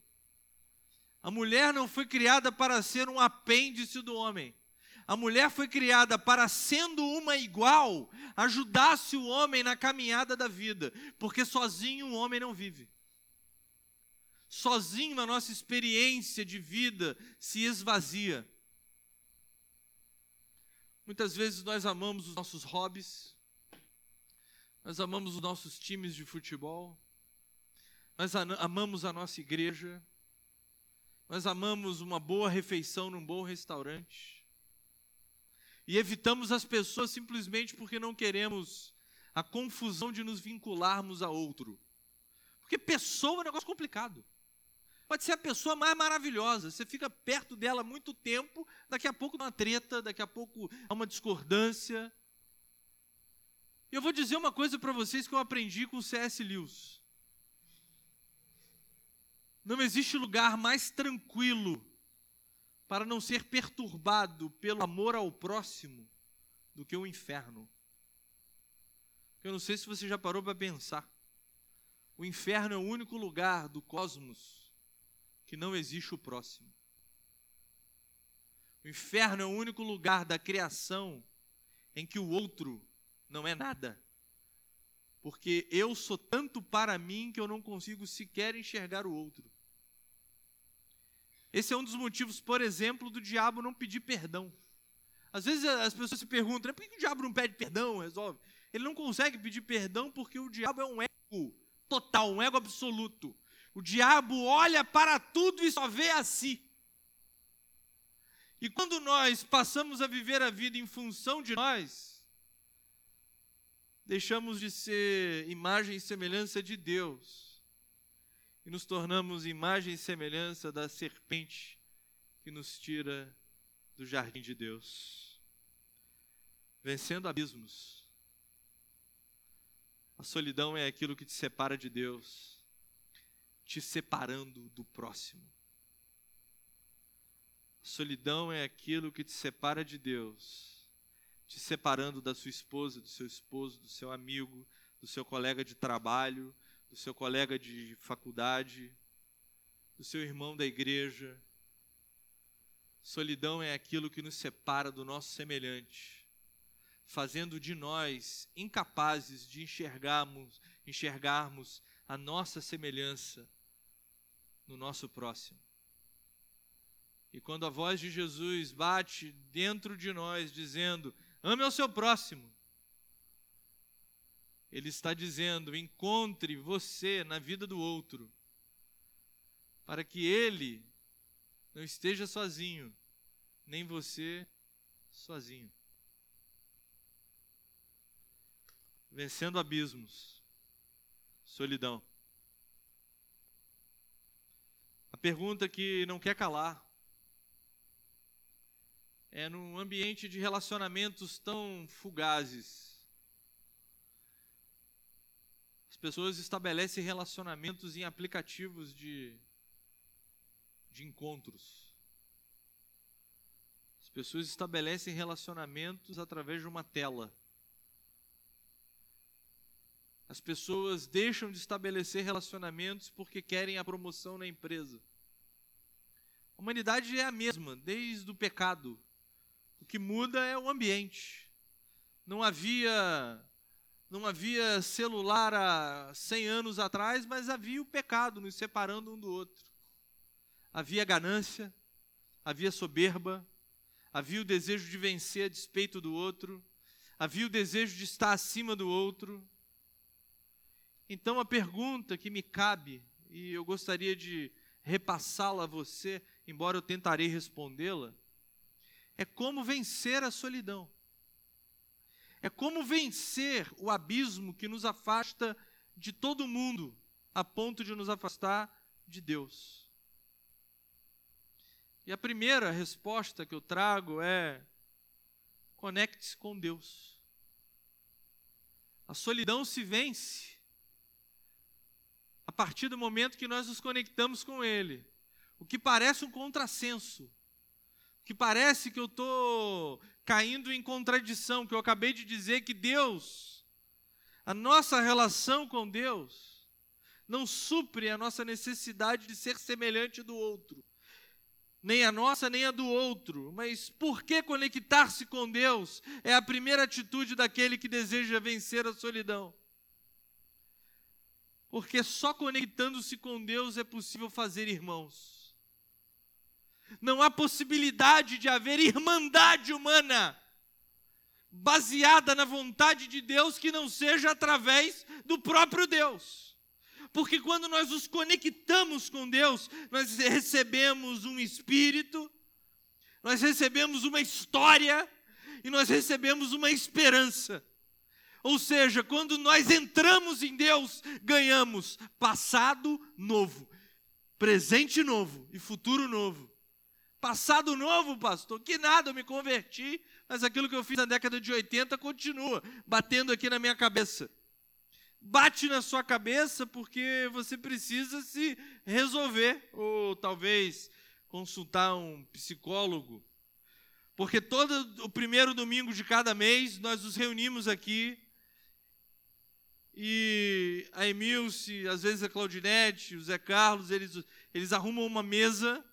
A 1.24 1.32
mulher 1.32 1.74
não 1.74 1.88
foi 1.88 2.06
criada 2.06 2.52
para 2.52 2.82
ser 2.82 3.10
um 3.10 3.20
apêndice 3.20 4.02
do 4.02 4.16
homem. 4.16 4.56
A 5.06 5.18
mulher 5.18 5.50
foi 5.50 5.68
criada 5.68 6.18
para, 6.18 6.48
sendo 6.48 7.04
uma 7.06 7.36
igual, 7.36 8.10
ajudasse 8.36 9.18
o 9.18 9.26
homem 9.26 9.64
na 9.64 9.76
caminhada 9.76 10.36
da 10.36 10.48
vida, 10.48 10.94
porque 11.20 11.44
sozinho 11.46 12.08
o 12.08 12.14
homem 12.14 12.40
não 12.40 12.54
vive. 12.54 12.90
Sozinho 14.48 15.20
a 15.20 15.26
nossa 15.26 15.52
experiência 15.52 16.46
de 16.46 16.60
vida 16.60 17.18
se 17.40 17.64
esvazia. 17.64 18.48
Muitas 21.06 21.36
vezes 21.36 21.64
nós 21.64 21.86
amamos 21.86 22.30
os 22.30 22.36
nossos 22.36 22.64
hobbies, 22.64 23.36
nós 24.84 25.00
amamos 25.00 25.36
os 25.36 25.42
nossos 25.42 25.78
times 25.78 26.16
de 26.16 26.24
futebol, 26.24 26.98
nós 28.18 28.36
amamos 28.36 29.04
a 29.04 29.12
nossa 29.12 29.42
igreja, 29.42 30.02
nós 31.28 31.46
amamos 31.46 32.00
uma 32.00 32.20
boa 32.20 32.50
refeição 32.50 33.10
num 33.10 33.26
bom 33.26 33.44
restaurante. 33.44 34.33
E 35.88 35.98
evitamos 35.98 36.52
as 36.52 36.64
pessoas 36.64 37.12
simplesmente 37.12 37.76
porque 37.76 38.00
não 38.00 38.16
queremos 38.16 38.94
a 39.36 39.44
confusão 39.44 40.12
de 40.12 40.24
nos 40.24 40.40
vincularmos 40.40 41.22
a 41.22 41.30
outro. 41.30 41.80
Porque 42.62 42.78
pessoa 42.78 43.38
é 43.38 43.42
um 43.42 43.44
negócio 43.44 43.68
complicado. 43.68 44.24
Pode 45.08 45.24
ser 45.24 45.34
a 45.34 45.38
pessoa 45.38 45.76
mais 45.76 45.96
maravilhosa, 45.96 46.72
você 46.72 46.86
fica 46.86 47.10
perto 47.10 47.56
dela 47.56 47.84
muito 47.84 48.14
tempo, 48.14 48.66
daqui 48.90 49.08
a 49.08 49.14
pouco 49.14 49.36
uma 49.36 49.52
treta, 49.52 50.02
daqui 50.02 50.22
a 50.22 50.28
pouco 50.28 50.72
há 50.88 50.94
uma 50.94 51.06
discordância. 51.06 52.12
Eu 53.92 54.02
vou 54.02 54.14
dizer 54.14 54.38
uma 54.38 54.52
coisa 54.52 54.80
para 54.80 54.94
vocês 54.94 55.28
que 55.28 55.36
eu 55.36 55.40
aprendi 55.40 55.86
com 55.86 55.98
o 55.98 56.02
C.S. 56.02 56.42
Lewis. 56.44 57.02
Não 59.64 59.82
existe 59.82 60.18
lugar 60.18 60.58
mais 60.58 60.90
tranquilo 60.90 61.84
para 62.94 63.08
não 63.08 63.20
ser 63.20 63.46
perturbado 63.46 64.52
pelo 64.52 64.84
amor 64.84 65.16
ao 65.16 65.32
próximo 65.32 66.08
do 66.76 66.86
que 66.86 66.96
o 66.96 67.08
inferno. 67.08 67.68
Eu 69.44 69.52
não 69.52 69.58
sei 69.58 69.76
se 69.80 69.88
você 69.88 70.08
já 70.08 70.16
parou 70.16 70.44
para 70.44 70.54
pensar. 70.54 71.12
O 72.16 72.24
inferno 72.24 72.76
é 72.76 72.78
o 72.78 72.82
único 72.82 73.18
lugar 73.18 73.68
do 73.68 73.82
cosmos 73.82 74.72
que 75.48 75.58
não 75.58 75.76
existe 75.76 76.14
o 76.14 76.20
próximo. 76.20 76.72
O 78.84 78.88
inferno 78.88 79.42
é 79.42 79.46
o 79.48 79.58
único 79.58 79.82
lugar 79.82 80.24
da 80.24 80.38
criação 80.38 81.26
em 81.96 82.06
que 82.06 82.20
o 82.20 82.30
outro 82.30 82.80
não 83.28 83.48
é 83.48 83.56
nada. 83.56 84.00
Porque 85.20 85.68
eu 85.72 85.96
sou 85.96 86.16
tanto 86.16 86.62
para 86.62 87.00
mim 87.00 87.32
que 87.32 87.40
eu 87.40 87.48
não 87.48 87.60
consigo 87.60 88.06
sequer 88.06 88.54
enxergar 88.54 89.08
o 89.08 89.16
outro. 89.16 89.52
Esse 91.54 91.72
é 91.72 91.78
um 91.78 91.84
dos 91.84 91.94
motivos, 91.94 92.42
por 92.42 92.62
exemplo, 92.62 93.12
do 93.12 93.22
diabo 93.22 93.62
não 93.62 93.72
pedir 93.72 94.00
perdão. 94.00 94.52
Às 95.32 95.46
vezes 95.46 95.64
as 95.64 95.94
pessoas 95.94 96.20
se 96.20 96.26
perguntam, 96.26 96.70
né, 96.70 96.74
por 96.74 96.84
que 96.84 96.96
o 96.96 97.00
diabo 97.00 97.22
não 97.22 97.32
pede 97.32 97.54
perdão? 97.54 98.00
Resolve. 98.00 98.40
Ele 98.74 98.84
não 98.84 98.96
consegue 98.96 99.38
pedir 99.38 99.62
perdão 99.62 100.12
porque 100.12 100.40
o 100.40 100.50
diabo 100.50 100.82
é 100.82 100.86
um 100.86 101.00
ego 101.00 101.56
total, 101.88 102.34
um 102.34 102.42
ego 102.42 102.58
absoluto. 102.58 103.36
O 103.76 103.84
diabo 103.84 104.44
olha 104.46 104.84
para 104.84 105.20
tudo 105.20 105.64
e 105.64 105.72
só 105.72 105.88
vê 105.88 106.10
a 106.10 106.24
si. 106.24 106.60
E 108.60 108.68
quando 108.68 109.00
nós 109.00 109.44
passamos 109.44 110.02
a 110.02 110.08
viver 110.08 110.42
a 110.42 110.50
vida 110.50 110.78
em 110.78 110.88
função 110.88 111.44
de 111.44 111.56
nós, 111.56 112.26
deixamos 114.06 114.60
de 114.60 114.72
ser 114.72 115.48
imagem 115.50 115.98
e 115.98 116.02
semelhança 116.02 116.64
de 116.64 116.76
Deus 116.76 117.53
e 118.66 118.70
nos 118.70 118.86
tornamos 118.86 119.46
imagem 119.46 119.94
e 119.94 119.98
semelhança 119.98 120.72
da 120.72 120.88
serpente 120.88 121.78
que 122.42 122.52
nos 122.52 122.80
tira 122.80 123.36
do 123.98 124.06
jardim 124.06 124.42
de 124.42 124.56
Deus. 124.56 125.42
Vencendo 126.84 127.28
abismos. 127.28 128.06
A 130.18 130.24
solidão 130.24 130.78
é 130.78 130.88
aquilo 130.88 131.16
que 131.16 131.26
te 131.26 131.34
separa 131.34 131.78
de 131.78 131.90
Deus, 131.90 132.60
te 133.66 133.82
separando 133.82 134.70
do 134.70 134.86
próximo. 134.86 135.44
A 137.82 137.86
solidão 137.86 138.52
é 138.52 138.64
aquilo 138.64 139.12
que 139.12 139.24
te 139.24 139.34
separa 139.34 139.84
de 139.84 139.98
Deus, 139.98 140.88
te 141.48 141.60
separando 141.60 142.22
da 142.22 142.34
sua 142.34 142.50
esposa, 142.50 143.02
do 143.02 143.08
seu 143.08 143.28
esposo, 143.28 143.80
do 143.80 143.90
seu 143.90 144.12
amigo, 144.12 144.66
do 145.02 145.08
seu 145.08 145.26
colega 145.26 145.66
de 145.66 145.76
trabalho, 145.76 146.56
do 146.94 147.00
seu 147.00 147.12
colega 147.12 147.58
de 147.58 147.96
faculdade, 148.02 148.94
do 149.98 150.04
seu 150.04 150.22
irmão 150.22 150.56
da 150.56 150.64
igreja. 150.64 151.42
Solidão 153.02 153.64
é 153.64 153.74
aquilo 153.74 154.12
que 154.12 154.22
nos 154.22 154.36
separa 154.36 154.92
do 154.92 155.04
nosso 155.04 155.32
semelhante, 155.32 156.24
fazendo 157.08 157.60
de 157.60 157.74
nós 157.74 158.48
incapazes 158.56 159.50
de 159.50 159.64
enxergarmos, 159.64 160.62
enxergarmos 160.86 161.82
a 162.08 162.16
nossa 162.16 162.62
semelhança 162.62 163.50
no 164.68 164.78
nosso 164.78 165.10
próximo. 165.10 165.60
E 167.34 167.42
quando 167.42 167.66
a 167.66 167.72
voz 167.72 168.00
de 168.00 168.12
Jesus 168.12 168.72
bate 168.72 169.32
dentro 169.52 169.98
de 169.98 170.14
nós, 170.14 170.54
dizendo: 170.54 171.12
ame 171.42 171.64
ao 171.64 171.72
seu 171.72 171.90
próximo, 171.90 172.54
ele 174.74 174.90
está 174.90 175.14
dizendo: 175.14 175.76
encontre 175.76 176.56
você 176.58 177.24
na 177.24 177.38
vida 177.38 177.68
do 177.68 177.80
outro, 177.80 178.28
para 179.86 180.04
que 180.04 180.26
ele 180.26 180.84
não 181.76 181.84
esteja 181.84 182.26
sozinho, 182.26 182.92
nem 183.68 183.86
você 183.86 184.48
sozinho. 185.12 185.72
Vencendo 189.12 189.60
abismos, 189.60 190.42
solidão. 191.46 192.02
A 195.12 195.18
pergunta 195.18 195.70
que 195.70 196.04
não 196.08 196.18
quer 196.18 196.34
calar 196.36 196.84
é 199.30 199.48
num 199.50 199.78
ambiente 199.78 200.28
de 200.28 200.40
relacionamentos 200.40 201.38
tão 201.38 201.86
fugazes 201.88 202.93
pessoas 206.04 206.38
estabelecem 206.38 207.02
relacionamentos 207.02 207.96
em 207.96 208.04
aplicativos 208.04 208.94
de, 208.94 209.34
de 210.92 211.06
encontros. 211.06 211.96
As 214.02 214.10
pessoas 214.10 214.50
estabelecem 214.50 215.14
relacionamentos 215.14 216.20
através 216.20 216.62
de 216.62 216.68
uma 216.68 216.84
tela. 216.84 217.34
As 220.28 220.42
pessoas 220.42 221.08
deixam 221.08 221.50
de 221.50 221.58
estabelecer 221.58 222.22
relacionamentos 222.26 223.10
porque 223.10 223.42
querem 223.42 223.78
a 223.78 223.86
promoção 223.86 224.38
na 224.38 224.46
empresa. 224.46 225.02
A 226.58 226.62
humanidade 226.62 227.18
é 227.18 227.24
a 227.24 227.32
mesma, 227.32 227.78
desde 227.78 228.30
o 228.30 228.36
pecado. 228.36 229.00
O 229.80 229.86
que 229.86 229.98
muda 229.98 230.44
é 230.44 230.58
o 230.58 230.70
ambiente. 230.70 231.50
Não 232.28 232.44
havia 232.44 233.42
não 234.14 234.28
havia 234.28 234.80
celular 234.80 235.56
há 235.56 236.14
100 236.14 236.48
anos 236.48 236.78
atrás, 236.78 237.26
mas 237.26 237.50
havia 237.50 237.82
o 237.82 237.86
pecado 237.86 238.40
nos 238.40 238.54
separando 238.54 239.12
um 239.12 239.20
do 239.20 239.28
outro. 239.28 239.66
Havia 240.72 241.04
ganância, 241.04 241.74
havia 242.46 242.72
soberba, 242.72 243.44
havia 244.14 244.42
o 244.42 244.46
desejo 244.46 244.88
de 244.88 245.00
vencer 245.00 245.46
a 245.46 245.50
despeito 245.50 246.00
do 246.00 246.14
outro, 246.14 246.64
havia 247.18 247.48
o 247.48 247.50
desejo 247.50 247.98
de 247.98 248.04
estar 248.04 248.32
acima 248.32 248.76
do 248.76 248.88
outro. 248.88 249.44
Então 251.10 251.40
a 251.40 251.46
pergunta 251.46 252.16
que 252.16 252.30
me 252.30 252.44
cabe, 252.44 253.04
e 253.32 253.52
eu 253.52 253.66
gostaria 253.66 254.16
de 254.16 254.52
repassá-la 254.84 255.64
a 255.64 255.68
você, 255.68 256.22
embora 256.46 256.78
eu 256.78 256.84
tentarei 256.84 257.26
respondê-la, 257.26 258.14
é 259.18 259.26
como 259.26 259.64
vencer 259.64 260.22
a 260.22 260.30
solidão. 260.30 260.88
É 262.44 262.50
como 262.50 262.84
vencer 262.84 263.72
o 263.78 263.90
abismo 263.90 264.54
que 264.54 264.68
nos 264.68 264.84
afasta 264.84 265.56
de 265.96 266.12
todo 266.12 266.46
mundo, 266.46 266.94
a 267.34 267.42
ponto 267.42 267.86
de 267.86 267.96
nos 267.96 268.10
afastar 268.10 268.70
de 269.08 269.22
Deus. 269.22 269.90
E 272.06 272.12
a 272.12 272.18
primeira 272.18 272.70
resposta 272.70 273.46
que 273.46 273.56
eu 273.56 273.62
trago 273.62 274.22
é: 274.22 274.62
conecte-se 275.78 276.36
com 276.36 276.60
Deus. 276.60 277.18
A 279.08 279.14
solidão 279.14 279.64
se 279.64 279.82
vence 279.82 280.58
a 282.46 282.52
partir 282.52 282.90
do 282.90 282.98
momento 282.98 283.38
que 283.38 283.48
nós 283.48 283.70
nos 283.70 283.80
conectamos 283.80 284.44
com 284.44 284.62
Ele. 284.62 285.06
O 285.58 285.66
que 285.66 285.80
parece 285.80 286.26
um 286.26 286.32
contrassenso, 286.32 287.24
o 287.24 288.26
que 288.26 288.34
parece 288.34 288.92
que 288.92 289.00
eu 289.00 289.06
estou 289.06 290.02
caindo 290.26 290.72
em 290.72 290.82
contradição, 290.82 291.66
que 291.68 291.74
eu 291.74 291.80
acabei 291.80 292.14
de 292.14 292.24
dizer 292.24 292.62
que 292.62 292.74
Deus, 292.74 293.66
a 294.46 294.54
nossa 294.54 295.02
relação 295.02 295.68
com 295.68 295.88
Deus, 295.88 296.68
não 297.28 297.46
supre 297.46 298.10
a 298.10 298.18
nossa 298.18 298.44
necessidade 298.46 299.26
de 299.28 299.36
ser 299.36 299.58
semelhante 299.58 300.22
do 300.22 300.36
outro. 300.36 300.84
nem 301.82 302.06
a 302.06 302.12
nossa, 302.14 302.50
nem 302.50 302.64
a 302.64 302.72
do 302.72 302.88
outro. 302.88 303.52
Mas 303.52 303.90
por 303.90 304.24
que 304.24 304.42
conectar-se 304.42 305.26
com 305.26 305.50
Deus 305.50 306.02
é 306.24 306.34
a 306.34 306.42
primeira 306.42 306.84
atitude 306.84 307.36
daquele 307.36 307.78
que 307.78 307.90
deseja 307.90 308.40
vencer 308.40 308.88
a 308.88 308.94
solidão? 308.94 309.54
Porque 311.70 312.02
só 312.02 312.34
conectando-se 312.34 313.18
com 313.18 313.44
Deus 313.44 313.78
é 313.78 313.84
possível 313.84 314.30
fazer 314.30 314.70
irmãos. 314.70 315.43
Não 317.02 317.22
há 317.22 317.30
possibilidade 317.30 318.38
de 318.38 318.48
haver 318.48 318.80
irmandade 318.80 319.74
humana 319.74 320.38
baseada 321.56 322.34
na 322.34 322.46
vontade 322.46 323.08
de 323.08 323.22
Deus 323.22 323.60
que 323.60 323.72
não 323.72 323.88
seja 323.88 324.32
através 324.32 325.06
do 325.24 325.38
próprio 325.38 325.86
Deus. 325.86 326.58
Porque 327.12 327.40
quando 327.40 327.68
nós 327.68 327.90
nos 327.90 328.08
conectamos 328.08 329.08
com 329.08 329.30
Deus, 329.30 329.70
nós 329.92 330.18
recebemos 330.18 331.26
um 331.26 331.40
espírito, 331.40 332.30
nós 333.22 333.42
recebemos 333.42 334.04
uma 334.04 334.20
história 334.20 335.08
e 335.64 335.70
nós 335.70 335.90
recebemos 335.90 336.54
uma 336.54 336.72
esperança. 336.72 337.64
Ou 338.42 338.58
seja, 338.58 339.04
quando 339.04 339.38
nós 339.38 339.70
entramos 339.70 340.42
em 340.42 340.56
Deus, 340.56 341.04
ganhamos 341.22 341.98
passado 342.20 343.00
novo, 343.16 343.70
presente 344.40 345.04
novo 345.04 345.48
e 345.54 345.60
futuro 345.60 346.08
novo. 346.08 346.53
Passado 347.24 347.78
novo, 347.78 348.18
pastor, 348.18 348.60
que 348.60 348.78
nada, 348.78 349.12
eu 349.12 349.14
me 349.14 349.24
converti, 349.24 350.02
mas 350.28 350.44
aquilo 350.44 350.68
que 350.68 350.76
eu 350.76 350.84
fiz 350.84 350.98
na 350.98 351.06
década 351.06 351.40
de 351.40 351.54
80 351.54 351.98
continua 351.98 352.62
batendo 352.86 353.32
aqui 353.32 353.50
na 353.50 353.60
minha 353.60 353.74
cabeça 353.74 354.30
bate 355.24 355.70
na 355.70 355.82
sua 355.82 356.04
cabeça 356.04 356.68
porque 356.68 357.30
você 357.32 357.58
precisa 357.58 358.22
se 358.22 358.58
resolver, 358.86 359.70
ou 359.72 360.18
talvez 360.18 360.92
consultar 361.30 361.96
um 361.96 362.26
psicólogo. 362.26 363.24
Porque 364.16 364.42
todo 364.42 364.74
o 365.02 365.10
primeiro 365.10 365.54
domingo 365.54 365.94
de 365.94 366.04
cada 366.04 366.34
mês 366.36 366.78
nós 366.78 367.04
nos 367.04 367.16
reunimos 367.16 367.70
aqui 367.70 368.18
e 369.96 370.86
a 370.92 371.08
Emilce, 371.08 371.88
às 371.88 372.04
vezes 372.04 372.22
a 372.22 372.30
Claudinete, 372.30 373.16
o 373.16 373.24
Zé 373.24 373.38
Carlos, 373.38 373.92
eles, 373.92 374.24
eles 374.54 374.74
arrumam 374.74 375.06
uma 375.06 375.24
mesa. 375.24 375.84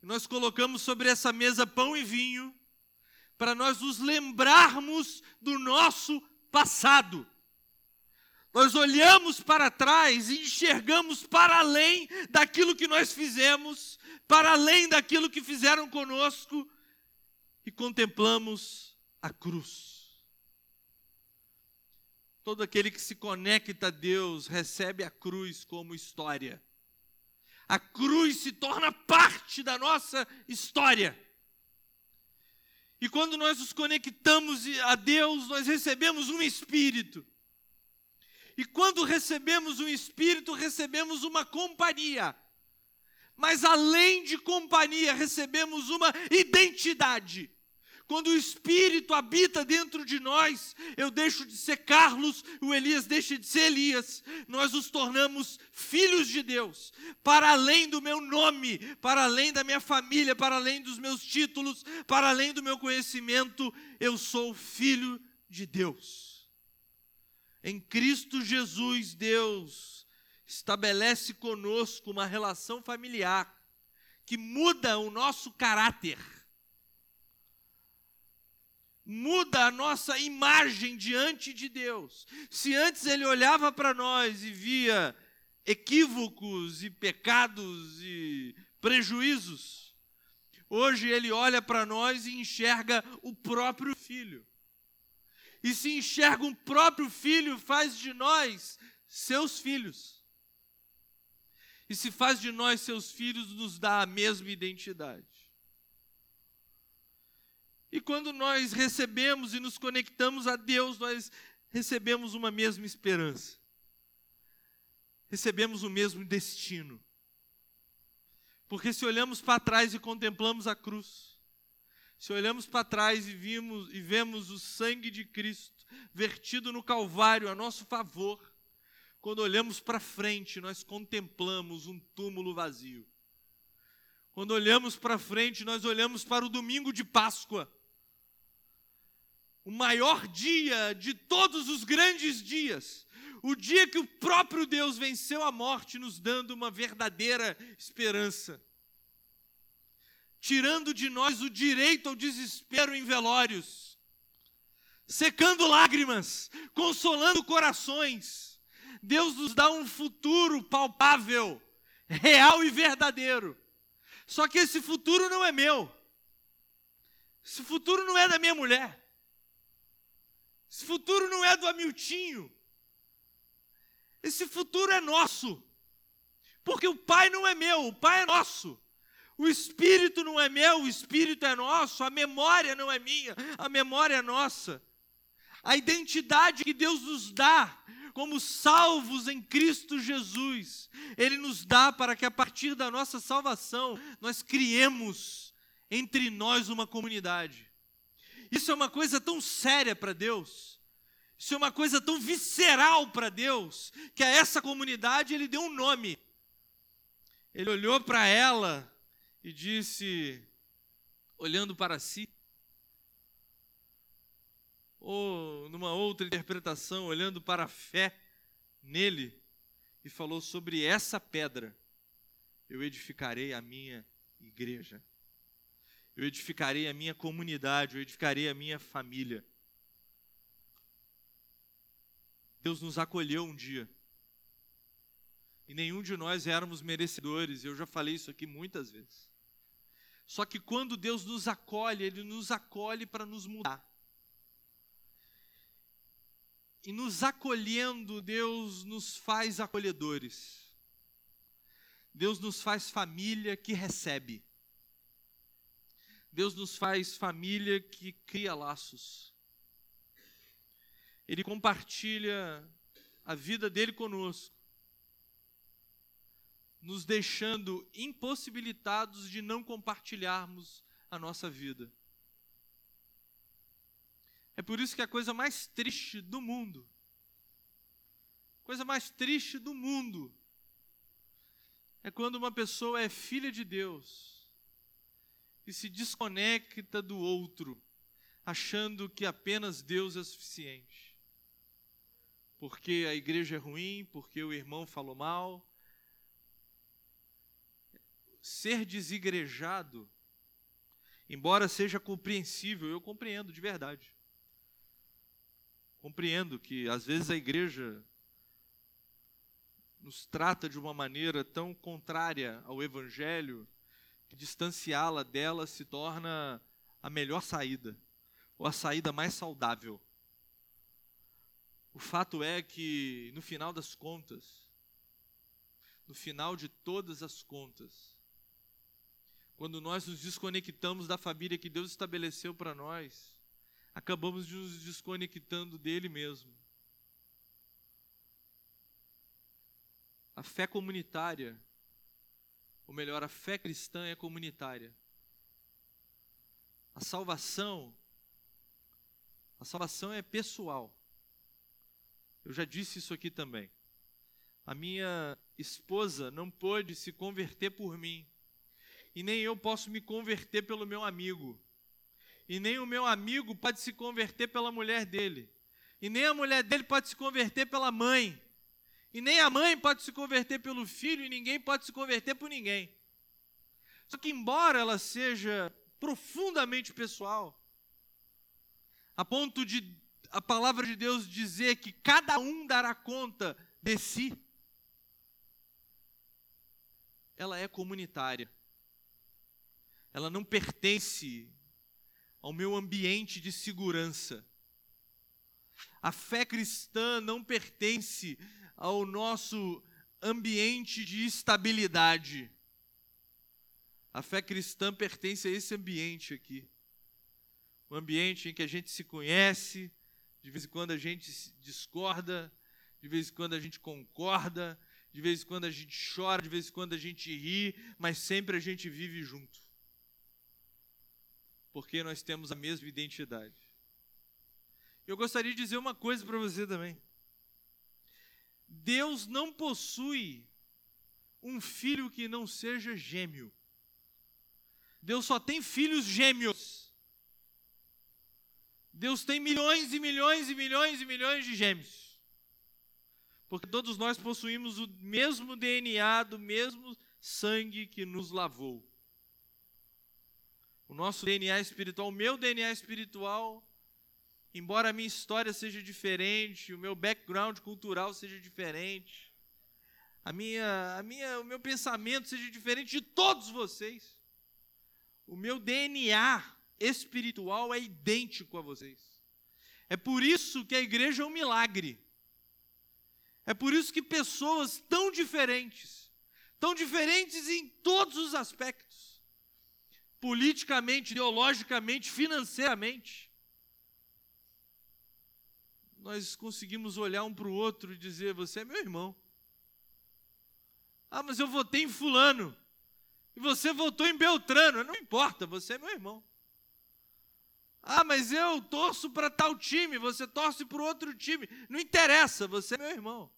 Nós 0.00 0.26
colocamos 0.26 0.82
sobre 0.82 1.08
essa 1.08 1.32
mesa 1.32 1.66
pão 1.66 1.96
e 1.96 2.04
vinho 2.04 2.54
para 3.36 3.54
nós 3.54 3.80
nos 3.80 3.98
lembrarmos 3.98 5.22
do 5.40 5.58
nosso 5.58 6.20
passado. 6.50 7.26
Nós 8.52 8.74
olhamos 8.74 9.40
para 9.40 9.70
trás 9.70 10.30
e 10.30 10.42
enxergamos 10.42 11.24
para 11.24 11.58
além 11.58 12.08
daquilo 12.30 12.74
que 12.74 12.88
nós 12.88 13.12
fizemos, 13.12 13.98
para 14.26 14.52
além 14.52 14.88
daquilo 14.88 15.30
que 15.30 15.42
fizeram 15.42 15.88
conosco 15.88 16.68
e 17.64 17.70
contemplamos 17.70 18.96
a 19.20 19.30
cruz. 19.30 19.98
Todo 22.42 22.62
aquele 22.62 22.90
que 22.90 23.00
se 23.00 23.14
conecta 23.14 23.88
a 23.88 23.90
Deus 23.90 24.46
recebe 24.46 25.04
a 25.04 25.10
cruz 25.10 25.64
como 25.64 25.94
história. 25.94 26.62
A 27.68 27.78
cruz 27.78 28.38
se 28.38 28.52
torna 28.52 28.90
parte 28.90 29.62
da 29.62 29.76
nossa 29.78 30.26
história. 30.48 31.18
E 33.00 33.08
quando 33.08 33.36
nós 33.36 33.58
nos 33.58 33.72
conectamos 33.72 34.62
a 34.84 34.94
Deus, 34.94 35.48
nós 35.48 35.66
recebemos 35.66 36.28
um 36.30 36.40
espírito 36.40 37.24
e 38.58 38.64
quando 38.64 39.04
recebemos 39.04 39.78
o 39.78 39.88
Espírito, 39.88 40.52
recebemos 40.52 41.22
uma 41.22 41.44
companhia. 41.44 42.34
Mas 43.36 43.64
além 43.64 44.24
de 44.24 44.36
companhia, 44.36 45.14
recebemos 45.14 45.88
uma 45.90 46.12
identidade. 46.28 47.48
Quando 48.08 48.28
o 48.28 48.36
Espírito 48.36 49.12
habita 49.12 49.66
dentro 49.66 50.02
de 50.02 50.18
nós, 50.18 50.74
eu 50.96 51.10
deixo 51.10 51.44
de 51.44 51.54
ser 51.54 51.76
Carlos, 51.76 52.42
o 52.58 52.72
Elias 52.72 53.04
deixa 53.04 53.38
de 53.38 53.46
ser 53.46 53.64
Elias. 53.64 54.24
Nós 54.48 54.72
nos 54.72 54.90
tornamos 54.90 55.60
filhos 55.70 56.26
de 56.26 56.42
Deus, 56.42 56.90
para 57.22 57.50
além 57.50 57.86
do 57.86 58.00
meu 58.00 58.18
nome, 58.18 58.78
para 58.96 59.24
além 59.24 59.52
da 59.52 59.62
minha 59.62 59.78
família, 59.78 60.34
para 60.34 60.56
além 60.56 60.80
dos 60.80 60.98
meus 60.98 61.22
títulos, 61.22 61.84
para 62.06 62.30
além 62.30 62.54
do 62.54 62.62
meu 62.62 62.78
conhecimento, 62.78 63.72
eu 64.00 64.16
sou 64.16 64.54
filho 64.54 65.20
de 65.46 65.66
Deus. 65.66 66.48
Em 67.62 67.78
Cristo 67.78 68.40
Jesus, 68.40 69.14
Deus 69.14 70.06
estabelece 70.46 71.34
conosco 71.34 72.10
uma 72.10 72.24
relação 72.24 72.82
familiar 72.82 73.54
que 74.24 74.38
muda 74.38 74.98
o 74.98 75.10
nosso 75.10 75.52
caráter, 75.52 76.18
muda 79.08 79.66
a 79.66 79.70
nossa 79.70 80.18
imagem 80.18 80.96
diante 80.96 81.52
de 81.52 81.68
Deus. 81.68 82.26
Se 82.50 82.74
antes 82.74 83.06
ele 83.06 83.24
olhava 83.24 83.72
para 83.72 83.92
nós 83.92 84.44
e 84.44 84.52
via 84.52 85.16
equívocos 85.66 86.84
e 86.84 86.90
pecados 86.90 88.00
e 88.02 88.54
prejuízos, 88.80 89.96
hoje 90.68 91.08
ele 91.08 91.32
olha 91.32 91.60
para 91.60 91.84
nós 91.84 92.26
e 92.26 92.38
enxerga 92.38 93.02
o 93.22 93.34
próprio 93.34 93.96
Filho 93.96 94.46
e 95.62 95.74
se 95.74 95.96
enxerga 95.96 96.44
um 96.44 96.54
próprio 96.54 97.10
filho, 97.10 97.58
faz 97.58 97.98
de 97.98 98.12
nós 98.12 98.78
seus 99.08 99.58
filhos. 99.58 100.24
E 101.88 101.96
se 101.96 102.10
faz 102.10 102.40
de 102.40 102.52
nós 102.52 102.80
seus 102.80 103.10
filhos, 103.10 103.52
nos 103.54 103.78
dá 103.78 104.02
a 104.02 104.06
mesma 104.06 104.50
identidade. 104.50 105.37
E 107.90 108.00
quando 108.00 108.32
nós 108.32 108.72
recebemos 108.72 109.54
e 109.54 109.60
nos 109.60 109.78
conectamos 109.78 110.46
a 110.46 110.56
Deus, 110.56 110.98
nós 110.98 111.30
recebemos 111.70 112.34
uma 112.34 112.50
mesma 112.50 112.84
esperança. 112.84 113.58
Recebemos 115.28 115.82
o 115.82 115.90
mesmo 115.90 116.24
destino. 116.24 117.02
Porque 118.68 118.92
se 118.92 119.06
olhamos 119.06 119.40
para 119.40 119.58
trás 119.58 119.94
e 119.94 119.98
contemplamos 119.98 120.66
a 120.66 120.76
cruz, 120.76 121.38
se 122.18 122.32
olhamos 122.32 122.66
para 122.66 122.84
trás 122.84 123.26
e, 123.26 123.34
vimos, 123.34 123.88
e 123.94 124.00
vemos 124.00 124.50
o 124.50 124.58
sangue 124.58 125.10
de 125.10 125.24
Cristo 125.24 125.86
vertido 126.12 126.72
no 126.72 126.82
Calvário 126.82 127.48
a 127.48 127.54
nosso 127.54 127.86
favor, 127.86 128.38
quando 129.20 129.38
olhamos 129.40 129.80
para 129.80 129.98
frente, 129.98 130.60
nós 130.60 130.82
contemplamos 130.82 131.86
um 131.86 131.98
túmulo 132.14 132.54
vazio. 132.54 133.06
Quando 134.32 134.52
olhamos 134.52 134.96
para 134.96 135.18
frente, 135.18 135.64
nós 135.64 135.84
olhamos 135.84 136.24
para 136.24 136.44
o 136.44 136.48
domingo 136.48 136.92
de 136.92 137.02
Páscoa, 137.02 137.72
o 139.68 139.70
maior 139.70 140.26
dia 140.28 140.94
de 140.94 141.12
todos 141.12 141.68
os 141.68 141.84
grandes 141.84 142.42
dias, 142.42 143.06
o 143.42 143.54
dia 143.54 143.86
que 143.86 143.98
o 143.98 144.06
próprio 144.06 144.66
Deus 144.66 144.96
venceu 144.96 145.44
a 145.44 145.52
morte, 145.52 145.98
nos 145.98 146.18
dando 146.18 146.52
uma 146.52 146.70
verdadeira 146.70 147.56
esperança 147.78 148.60
tirando 150.40 150.94
de 150.94 151.08
nós 151.08 151.40
o 151.40 151.50
direito 151.50 152.08
ao 152.08 152.14
desespero 152.14 152.94
em 152.94 153.04
velórios, 153.04 153.98
secando 155.06 155.66
lágrimas, 155.66 156.50
consolando 156.74 157.44
corações. 157.44 158.60
Deus 159.02 159.34
nos 159.34 159.54
dá 159.54 159.70
um 159.70 159.86
futuro 159.86 160.62
palpável, 160.62 161.60
real 162.08 162.64
e 162.64 162.70
verdadeiro. 162.70 163.56
Só 164.26 164.46
que 164.46 164.58
esse 164.58 164.80
futuro 164.80 165.28
não 165.28 165.44
é 165.44 165.52
meu. 165.52 165.92
Esse 167.44 167.62
futuro 167.62 168.04
não 168.04 168.16
é 168.16 168.28
da 168.28 168.38
minha 168.38 168.54
mulher. 168.54 169.07
Esse 170.70 170.84
futuro 170.84 171.28
não 171.28 171.44
é 171.44 171.56
do 171.56 171.66
Amiltinho. 171.66 172.52
Esse 174.22 174.46
futuro 174.46 174.92
é 174.92 175.00
nosso. 175.00 175.62
Porque 176.62 176.86
o 176.86 176.94
pai 176.94 177.30
não 177.30 177.46
é 177.46 177.54
meu, 177.54 177.86
o 177.86 177.94
pai 177.94 178.22
é 178.22 178.26
nosso. 178.26 178.78
O 179.38 179.46
espírito 179.46 180.24
não 180.24 180.38
é 180.38 180.48
meu, 180.48 180.82
o 180.82 180.88
espírito 180.88 181.46
é 181.46 181.54
nosso, 181.54 182.02
a 182.02 182.10
memória 182.10 182.74
não 182.74 182.90
é 182.90 182.98
minha, 182.98 183.36
a 183.56 183.68
memória 183.68 184.16
é 184.16 184.22
nossa. 184.22 184.82
A 185.62 185.76
identidade 185.76 186.64
que 186.64 186.74
Deus 186.74 187.00
nos 187.02 187.30
dá 187.30 187.78
como 188.12 188.40
salvos 188.40 189.28
em 189.28 189.40
Cristo 189.40 190.00
Jesus, 190.00 190.90
Ele 191.16 191.36
nos 191.36 191.64
dá 191.64 191.92
para 191.92 192.16
que 192.16 192.26
a 192.26 192.30
partir 192.32 192.74
da 192.74 192.90
nossa 192.90 193.20
salvação 193.20 193.96
nós 194.20 194.42
criemos 194.42 195.54
entre 195.88 196.28
nós 196.30 196.68
uma 196.68 196.84
comunidade. 196.84 197.67
Isso 198.50 198.70
é 198.70 198.74
uma 198.74 198.88
coisa 198.88 199.20
tão 199.20 199.40
séria 199.40 199.94
para 199.94 200.12
Deus, 200.12 200.80
isso 201.38 201.54
é 201.54 201.56
uma 201.56 201.70
coisa 201.70 202.00
tão 202.00 202.20
visceral 202.20 203.10
para 203.10 203.28
Deus, 203.28 203.92
que 204.14 204.24
a 204.24 204.28
essa 204.28 204.60
comunidade 204.60 205.34
Ele 205.34 205.46
deu 205.46 205.60
um 205.60 205.72
nome. 205.72 206.18
Ele 207.54 207.70
olhou 207.70 208.00
para 208.00 208.26
ela 208.26 208.92
e 209.42 209.52
disse, 209.52 210.42
olhando 211.36 211.74
para 211.76 211.98
si, 211.98 212.28
ou 215.00 215.68
numa 215.70 215.92
outra 215.92 216.26
interpretação, 216.26 217.06
olhando 217.06 217.40
para 217.40 217.64
a 217.64 217.68
fé 217.68 218.14
nele, 218.82 219.40
e 220.04 220.10
falou: 220.10 220.40
Sobre 220.40 220.84
essa 220.84 221.20
pedra 221.20 221.76
eu 222.68 222.82
edificarei 222.82 223.52
a 223.52 223.60
minha 223.60 224.04
igreja. 224.40 225.02
Eu 226.18 226.26
edificarei 226.26 226.88
a 226.88 226.92
minha 226.92 227.14
comunidade, 227.14 227.94
eu 227.94 228.02
edificarei 228.02 228.48
a 228.48 228.54
minha 228.54 228.76
família. 228.76 229.46
Deus 232.60 232.82
nos 232.82 232.98
acolheu 232.98 233.44
um 233.44 233.54
dia. 233.54 233.88
E 235.68 235.74
nenhum 235.74 236.02
de 236.02 236.16
nós 236.16 236.48
éramos 236.48 236.82
merecedores, 236.82 237.64
eu 237.64 237.76
já 237.76 237.86
falei 237.86 238.16
isso 238.16 238.32
aqui 238.32 238.48
muitas 238.48 238.90
vezes. 238.90 239.30
Só 240.26 240.44
que 240.44 240.58
quando 240.58 240.96
Deus 240.96 241.24
nos 241.24 241.46
acolhe, 241.46 242.02
Ele 242.02 242.24
nos 242.24 242.50
acolhe 242.50 243.06
para 243.06 243.24
nos 243.24 243.46
mudar. 243.46 243.88
E 246.84 246.92
nos 246.92 247.22
acolhendo, 247.22 248.20
Deus 248.20 248.82
nos 248.82 249.16
faz 249.16 249.60
acolhedores. 249.60 250.68
Deus 252.12 252.40
nos 252.40 252.60
faz 252.60 252.90
família 252.90 253.56
que 253.56 253.72
recebe. 253.72 254.47
Deus 256.38 256.54
nos 256.54 256.76
faz 256.76 257.16
família 257.16 257.80
que 257.80 258.12
cria 258.24 258.54
laços. 258.54 259.34
Ele 261.26 261.42
compartilha 261.42 262.64
a 263.24 263.34
vida 263.34 263.68
dele 263.68 263.92
conosco, 263.92 264.54
nos 266.80 267.04
deixando 267.04 267.84
impossibilitados 267.92 269.28
de 269.28 269.42
não 269.42 269.64
compartilharmos 269.64 270.84
a 271.10 271.18
nossa 271.18 271.50
vida. 271.50 271.92
É 274.56 274.62
por 274.62 274.78
isso 274.78 274.94
que 274.94 275.02
a 275.02 275.08
coisa 275.08 275.34
mais 275.34 275.66
triste 275.66 276.20
do 276.20 276.40
mundo, 276.40 276.88
coisa 278.62 278.84
mais 278.84 279.10
triste 279.10 279.58
do 279.58 279.74
mundo, 279.74 280.32
é 282.00 282.12
quando 282.12 282.36
uma 282.36 282.52
pessoa 282.52 283.02
é 283.02 283.08
filha 283.08 283.50
de 283.50 283.64
Deus 283.64 284.37
e 285.68 285.72
se 285.74 285.90
desconecta 285.90 287.02
do 287.02 287.18
outro, 287.18 287.78
achando 288.44 289.06
que 289.06 289.26
apenas 289.26 289.82
Deus 289.82 290.16
é 290.16 290.24
suficiente. 290.24 291.14
Porque 292.58 293.04
a 293.06 293.14
igreja 293.14 293.56
é 293.56 293.58
ruim, 293.58 294.06
porque 294.06 294.42
o 294.42 294.50
irmão 294.50 294.86
falou 294.86 295.14
mal. 295.14 295.70
Ser 298.40 298.86
desigrejado, 298.86 300.08
embora 301.28 301.68
seja 301.68 302.00
compreensível, 302.00 302.88
eu 302.88 303.00
compreendo 303.00 303.52
de 303.52 303.60
verdade. 303.60 304.10
Compreendo 306.00 306.58
que 306.58 306.88
às 306.88 307.04
vezes 307.04 307.28
a 307.28 307.36
igreja 307.36 308.02
nos 310.00 310.24
trata 310.24 310.66
de 310.66 310.78
uma 310.78 310.94
maneira 310.94 311.44
tão 311.44 311.74
contrária 311.74 312.62
ao 312.64 312.82
evangelho 312.82 313.68
que 314.28 314.36
distanciá-la 314.36 315.22
dela 315.22 315.66
se 315.66 315.84
torna 315.84 316.62
a 317.02 317.08
melhor 317.08 317.42
saída, 317.42 317.96
ou 318.58 318.66
a 318.66 318.72
saída 318.72 319.12
mais 319.12 319.34
saudável. 319.34 320.00
O 321.94 321.98
fato 321.98 322.42
é 322.42 322.62
que, 322.62 323.32
no 323.34 323.42
final 323.42 323.72
das 323.72 323.94
contas, 323.94 324.68
no 326.06 326.14
final 326.14 326.54
de 326.54 326.68
todas 326.68 327.22
as 327.22 327.42
contas, 327.42 328.16
quando 329.56 329.80
nós 329.80 330.06
nos 330.06 330.20
desconectamos 330.20 331.08
da 331.08 331.18
família 331.18 331.58
que 331.58 331.68
Deus 331.68 331.90
estabeleceu 331.90 332.54
para 332.54 332.74
nós, 332.74 333.34
acabamos 333.94 334.48
nos 334.48 334.84
desconectando 334.84 335.76
dele 335.76 336.08
mesmo. 336.08 336.54
A 340.36 340.42
fé 340.44 340.66
comunitária, 340.68 341.60
ou 342.88 342.92
melhor, 342.92 343.22
a 343.22 343.28
fé 343.28 343.56
cristã 343.56 344.04
é 344.04 344.16
comunitária. 344.16 344.92
A 346.92 347.00
salvação, 347.00 347.94
a 349.60 349.64
salvação 349.64 350.12
é 350.12 350.20
pessoal. 350.20 350.92
Eu 352.44 352.52
já 352.52 352.64
disse 352.64 352.98
isso 352.98 353.14
aqui 353.14 353.30
também. 353.30 353.70
A 354.66 354.74
minha 354.74 355.38
esposa 355.56 356.32
não 356.32 356.50
pôde 356.50 356.96
se 356.96 357.12
converter 357.12 357.70
por 357.70 357.96
mim, 357.96 358.26
e 359.14 359.22
nem 359.22 359.40
eu 359.40 359.56
posso 359.56 359.88
me 359.88 360.00
converter 360.00 360.62
pelo 360.62 360.84
meu 360.84 361.04
amigo 361.04 361.56
e 362.48 362.58
nem 362.58 362.78
o 362.78 362.86
meu 362.86 363.04
amigo 363.04 363.54
pode 363.54 363.78
se 363.78 363.92
converter 363.92 364.48
pela 364.48 364.72
mulher 364.72 365.04
dele, 365.04 365.48
e 366.00 366.08
nem 366.08 366.24
a 366.24 366.32
mulher 366.32 366.62
dele 366.62 366.82
pode 366.82 367.08
se 367.08 367.14
converter 367.14 367.66
pela 367.66 367.92
mãe, 367.92 368.40
e 369.12 369.20
nem 369.20 369.40
a 369.40 369.48
mãe 369.48 369.76
pode 369.76 370.02
se 370.02 370.12
converter 370.12 370.58
pelo 370.58 370.86
filho, 370.86 371.24
e 371.24 371.28
ninguém 371.28 371.58
pode 371.58 371.84
se 371.84 371.92
converter 371.92 372.34
por 372.34 372.48
ninguém. 372.48 372.94
Só 374.06 374.16
que, 374.16 374.30
embora 374.30 374.78
ela 374.78 374.98
seja 374.98 375.74
profundamente 375.98 376.92
pessoal, 376.92 377.58
a 379.16 379.24
ponto 379.24 379.64
de 379.64 379.96
a 380.30 380.42
palavra 380.42 380.86
de 380.86 380.94
Deus 380.94 381.26
dizer 381.28 381.76
que 381.76 381.90
cada 381.90 382.38
um 382.38 382.66
dará 382.66 382.94
conta 382.94 383.56
de 383.82 383.96
si, 383.96 384.38
ela 387.36 387.58
é 387.58 387.66
comunitária. 387.66 388.50
Ela 390.12 390.28
não 390.28 390.44
pertence 390.44 391.48
ao 392.42 392.52
meu 392.52 392.74
ambiente 392.74 393.40
de 393.40 393.52
segurança. 393.52 394.44
A 396.02 396.10
fé 396.10 396.44
cristã 396.44 397.20
não 397.20 397.42
pertence 397.42 398.38
ao 398.78 399.04
nosso 399.04 399.82
ambiente 400.22 401.04
de 401.04 401.26
estabilidade. 401.26 402.50
A 404.14 404.22
fé 404.22 404.40
cristã 404.40 404.90
pertence 404.90 405.46
a 405.46 405.50
esse 405.50 405.74
ambiente 405.74 406.32
aqui. 406.32 406.66
Um 407.90 407.96
ambiente 407.96 408.48
em 408.48 408.54
que 408.54 408.62
a 408.62 408.66
gente 408.66 408.90
se 408.90 409.04
conhece, 409.04 409.92
de 410.42 410.50
vez 410.50 410.64
em 410.64 410.68
quando 410.68 410.92
a 410.92 410.96
gente 410.96 411.30
discorda, 411.60 412.50
de 413.02 413.08
vez 413.08 413.28
em 413.28 413.34
quando 413.34 413.52
a 413.52 413.60
gente 413.60 413.78
concorda, 413.78 414.80
de 415.12 415.20
vez 415.20 415.42
em 415.42 415.46
quando 415.46 415.66
a 415.66 415.70
gente 415.70 415.94
chora, 416.14 416.40
de 416.40 416.48
vez 416.48 416.68
em 416.68 416.72
quando 416.72 416.94
a 416.94 416.98
gente 416.98 417.36
ri, 417.36 417.74
mas 417.98 418.16
sempre 418.16 418.56
a 418.56 418.60
gente 418.60 418.88
vive 418.88 419.22
junto 419.22 419.68
porque 421.78 422.02
nós 422.02 422.22
temos 422.22 422.50
a 422.50 422.56
mesma 422.56 422.88
identidade. 422.88 423.54
Eu 425.06 425.16
gostaria 425.16 425.52
de 425.52 425.62
dizer 425.62 425.76
uma 425.76 425.94
coisa 425.94 426.26
para 426.26 426.36
você 426.36 426.66
também. 426.66 427.00
Deus 428.68 429.26
não 429.26 429.52
possui 429.52 430.46
um 431.42 431.60
filho 431.60 432.10
que 432.10 432.28
não 432.28 432.46
seja 432.46 432.96
gêmeo. 432.96 433.52
Deus 435.00 435.24
só 435.24 435.40
tem 435.40 435.62
filhos 435.62 436.04
gêmeos. 436.04 436.92
Deus 438.92 439.24
tem 439.24 439.40
milhões 439.40 439.92
e 439.92 440.00
milhões 440.00 440.50
e 440.50 440.54
milhões 440.54 441.00
e 441.00 441.06
milhões 441.06 441.44
de 441.44 441.54
gêmeos. 441.54 442.18
Porque 443.48 443.66
todos 443.66 443.96
nós 443.96 444.18
possuímos 444.18 444.78
o 444.78 444.86
mesmo 445.00 445.56
DNA, 445.56 446.24
do 446.24 446.38
mesmo 446.38 446.96
sangue 447.20 447.86
que 447.86 448.04
nos 448.04 448.30
lavou 448.30 448.88
o 450.88 450.94
nosso 450.94 451.26
DNA 451.26 451.60
espiritual, 451.60 452.08
o 452.08 452.12
meu 452.12 452.38
DNA 452.38 452.72
espiritual, 452.72 453.62
embora 454.54 454.90
a 454.90 454.92
minha 454.92 455.06
história 455.06 455.52
seja 455.52 455.82
diferente, 455.82 456.72
o 456.72 456.78
meu 456.78 456.94
background 456.94 457.58
cultural 457.60 458.12
seja 458.14 458.40
diferente, 458.40 459.32
a 460.24 460.32
minha, 460.32 460.96
a 460.98 461.02
minha, 461.02 461.40
o 461.40 461.44
meu 461.44 461.58
pensamento 461.58 462.28
seja 462.28 462.50
diferente 462.50 462.90
de 462.90 463.00
todos 463.00 463.50
vocês, 463.50 464.16
o 465.26 465.36
meu 465.36 465.58
DNA 465.58 466.56
espiritual 466.80 467.72
é 467.72 467.80
idêntico 467.80 468.58
a 468.58 468.62
vocês. 468.62 468.98
É 469.88 469.96
por 469.96 470.22
isso 470.22 470.64
que 470.64 470.74
a 470.74 470.80
igreja 470.80 471.22
é 471.22 471.26
um 471.26 471.30
milagre. 471.30 471.98
É 473.46 473.54
por 473.54 473.72
isso 473.72 473.92
que 473.92 474.02
pessoas 474.02 474.78
tão 474.88 475.10
diferentes, 475.10 476.12
tão 476.60 476.74
diferentes 476.74 477.48
em 477.48 477.68
todos 477.68 478.16
os 478.18 478.34
aspectos, 478.34 479.22
politicamente, 480.20 481.12
ideologicamente, 481.12 482.10
financeiramente. 482.10 483.27
Nós 485.98 486.36
conseguimos 486.36 486.96
olhar 486.96 487.24
um 487.24 487.34
para 487.34 487.48
o 487.48 487.52
outro 487.52 487.92
e 487.92 487.98
dizer: 487.98 488.32
Você 488.34 488.60
é 488.60 488.64
meu 488.64 488.78
irmão. 488.78 489.14
Ah, 491.10 491.22
mas 491.22 491.38
eu 491.38 491.48
votei 491.48 491.82
em 491.82 491.88
Fulano. 491.88 492.56
E 493.34 493.40
você 493.40 493.72
votou 493.72 494.06
em 494.06 494.16
Beltrano. 494.16 494.84
Não 494.84 494.94
importa, 494.94 495.46
você 495.46 495.74
é 495.74 495.78
meu 495.78 495.90
irmão. 495.90 496.22
Ah, 497.82 498.04
mas 498.04 498.32
eu 498.32 498.60
torço 498.62 499.10
para 499.10 499.30
tal 499.30 499.56
time, 499.56 499.96
você 499.98 500.26
torce 500.26 500.64
para 500.64 500.82
outro 500.82 501.14
time. 501.14 501.48
Não 501.68 501.80
interessa, 501.80 502.46
você 502.46 502.74
é 502.74 502.78
meu 502.78 502.90
irmão. 502.90 503.30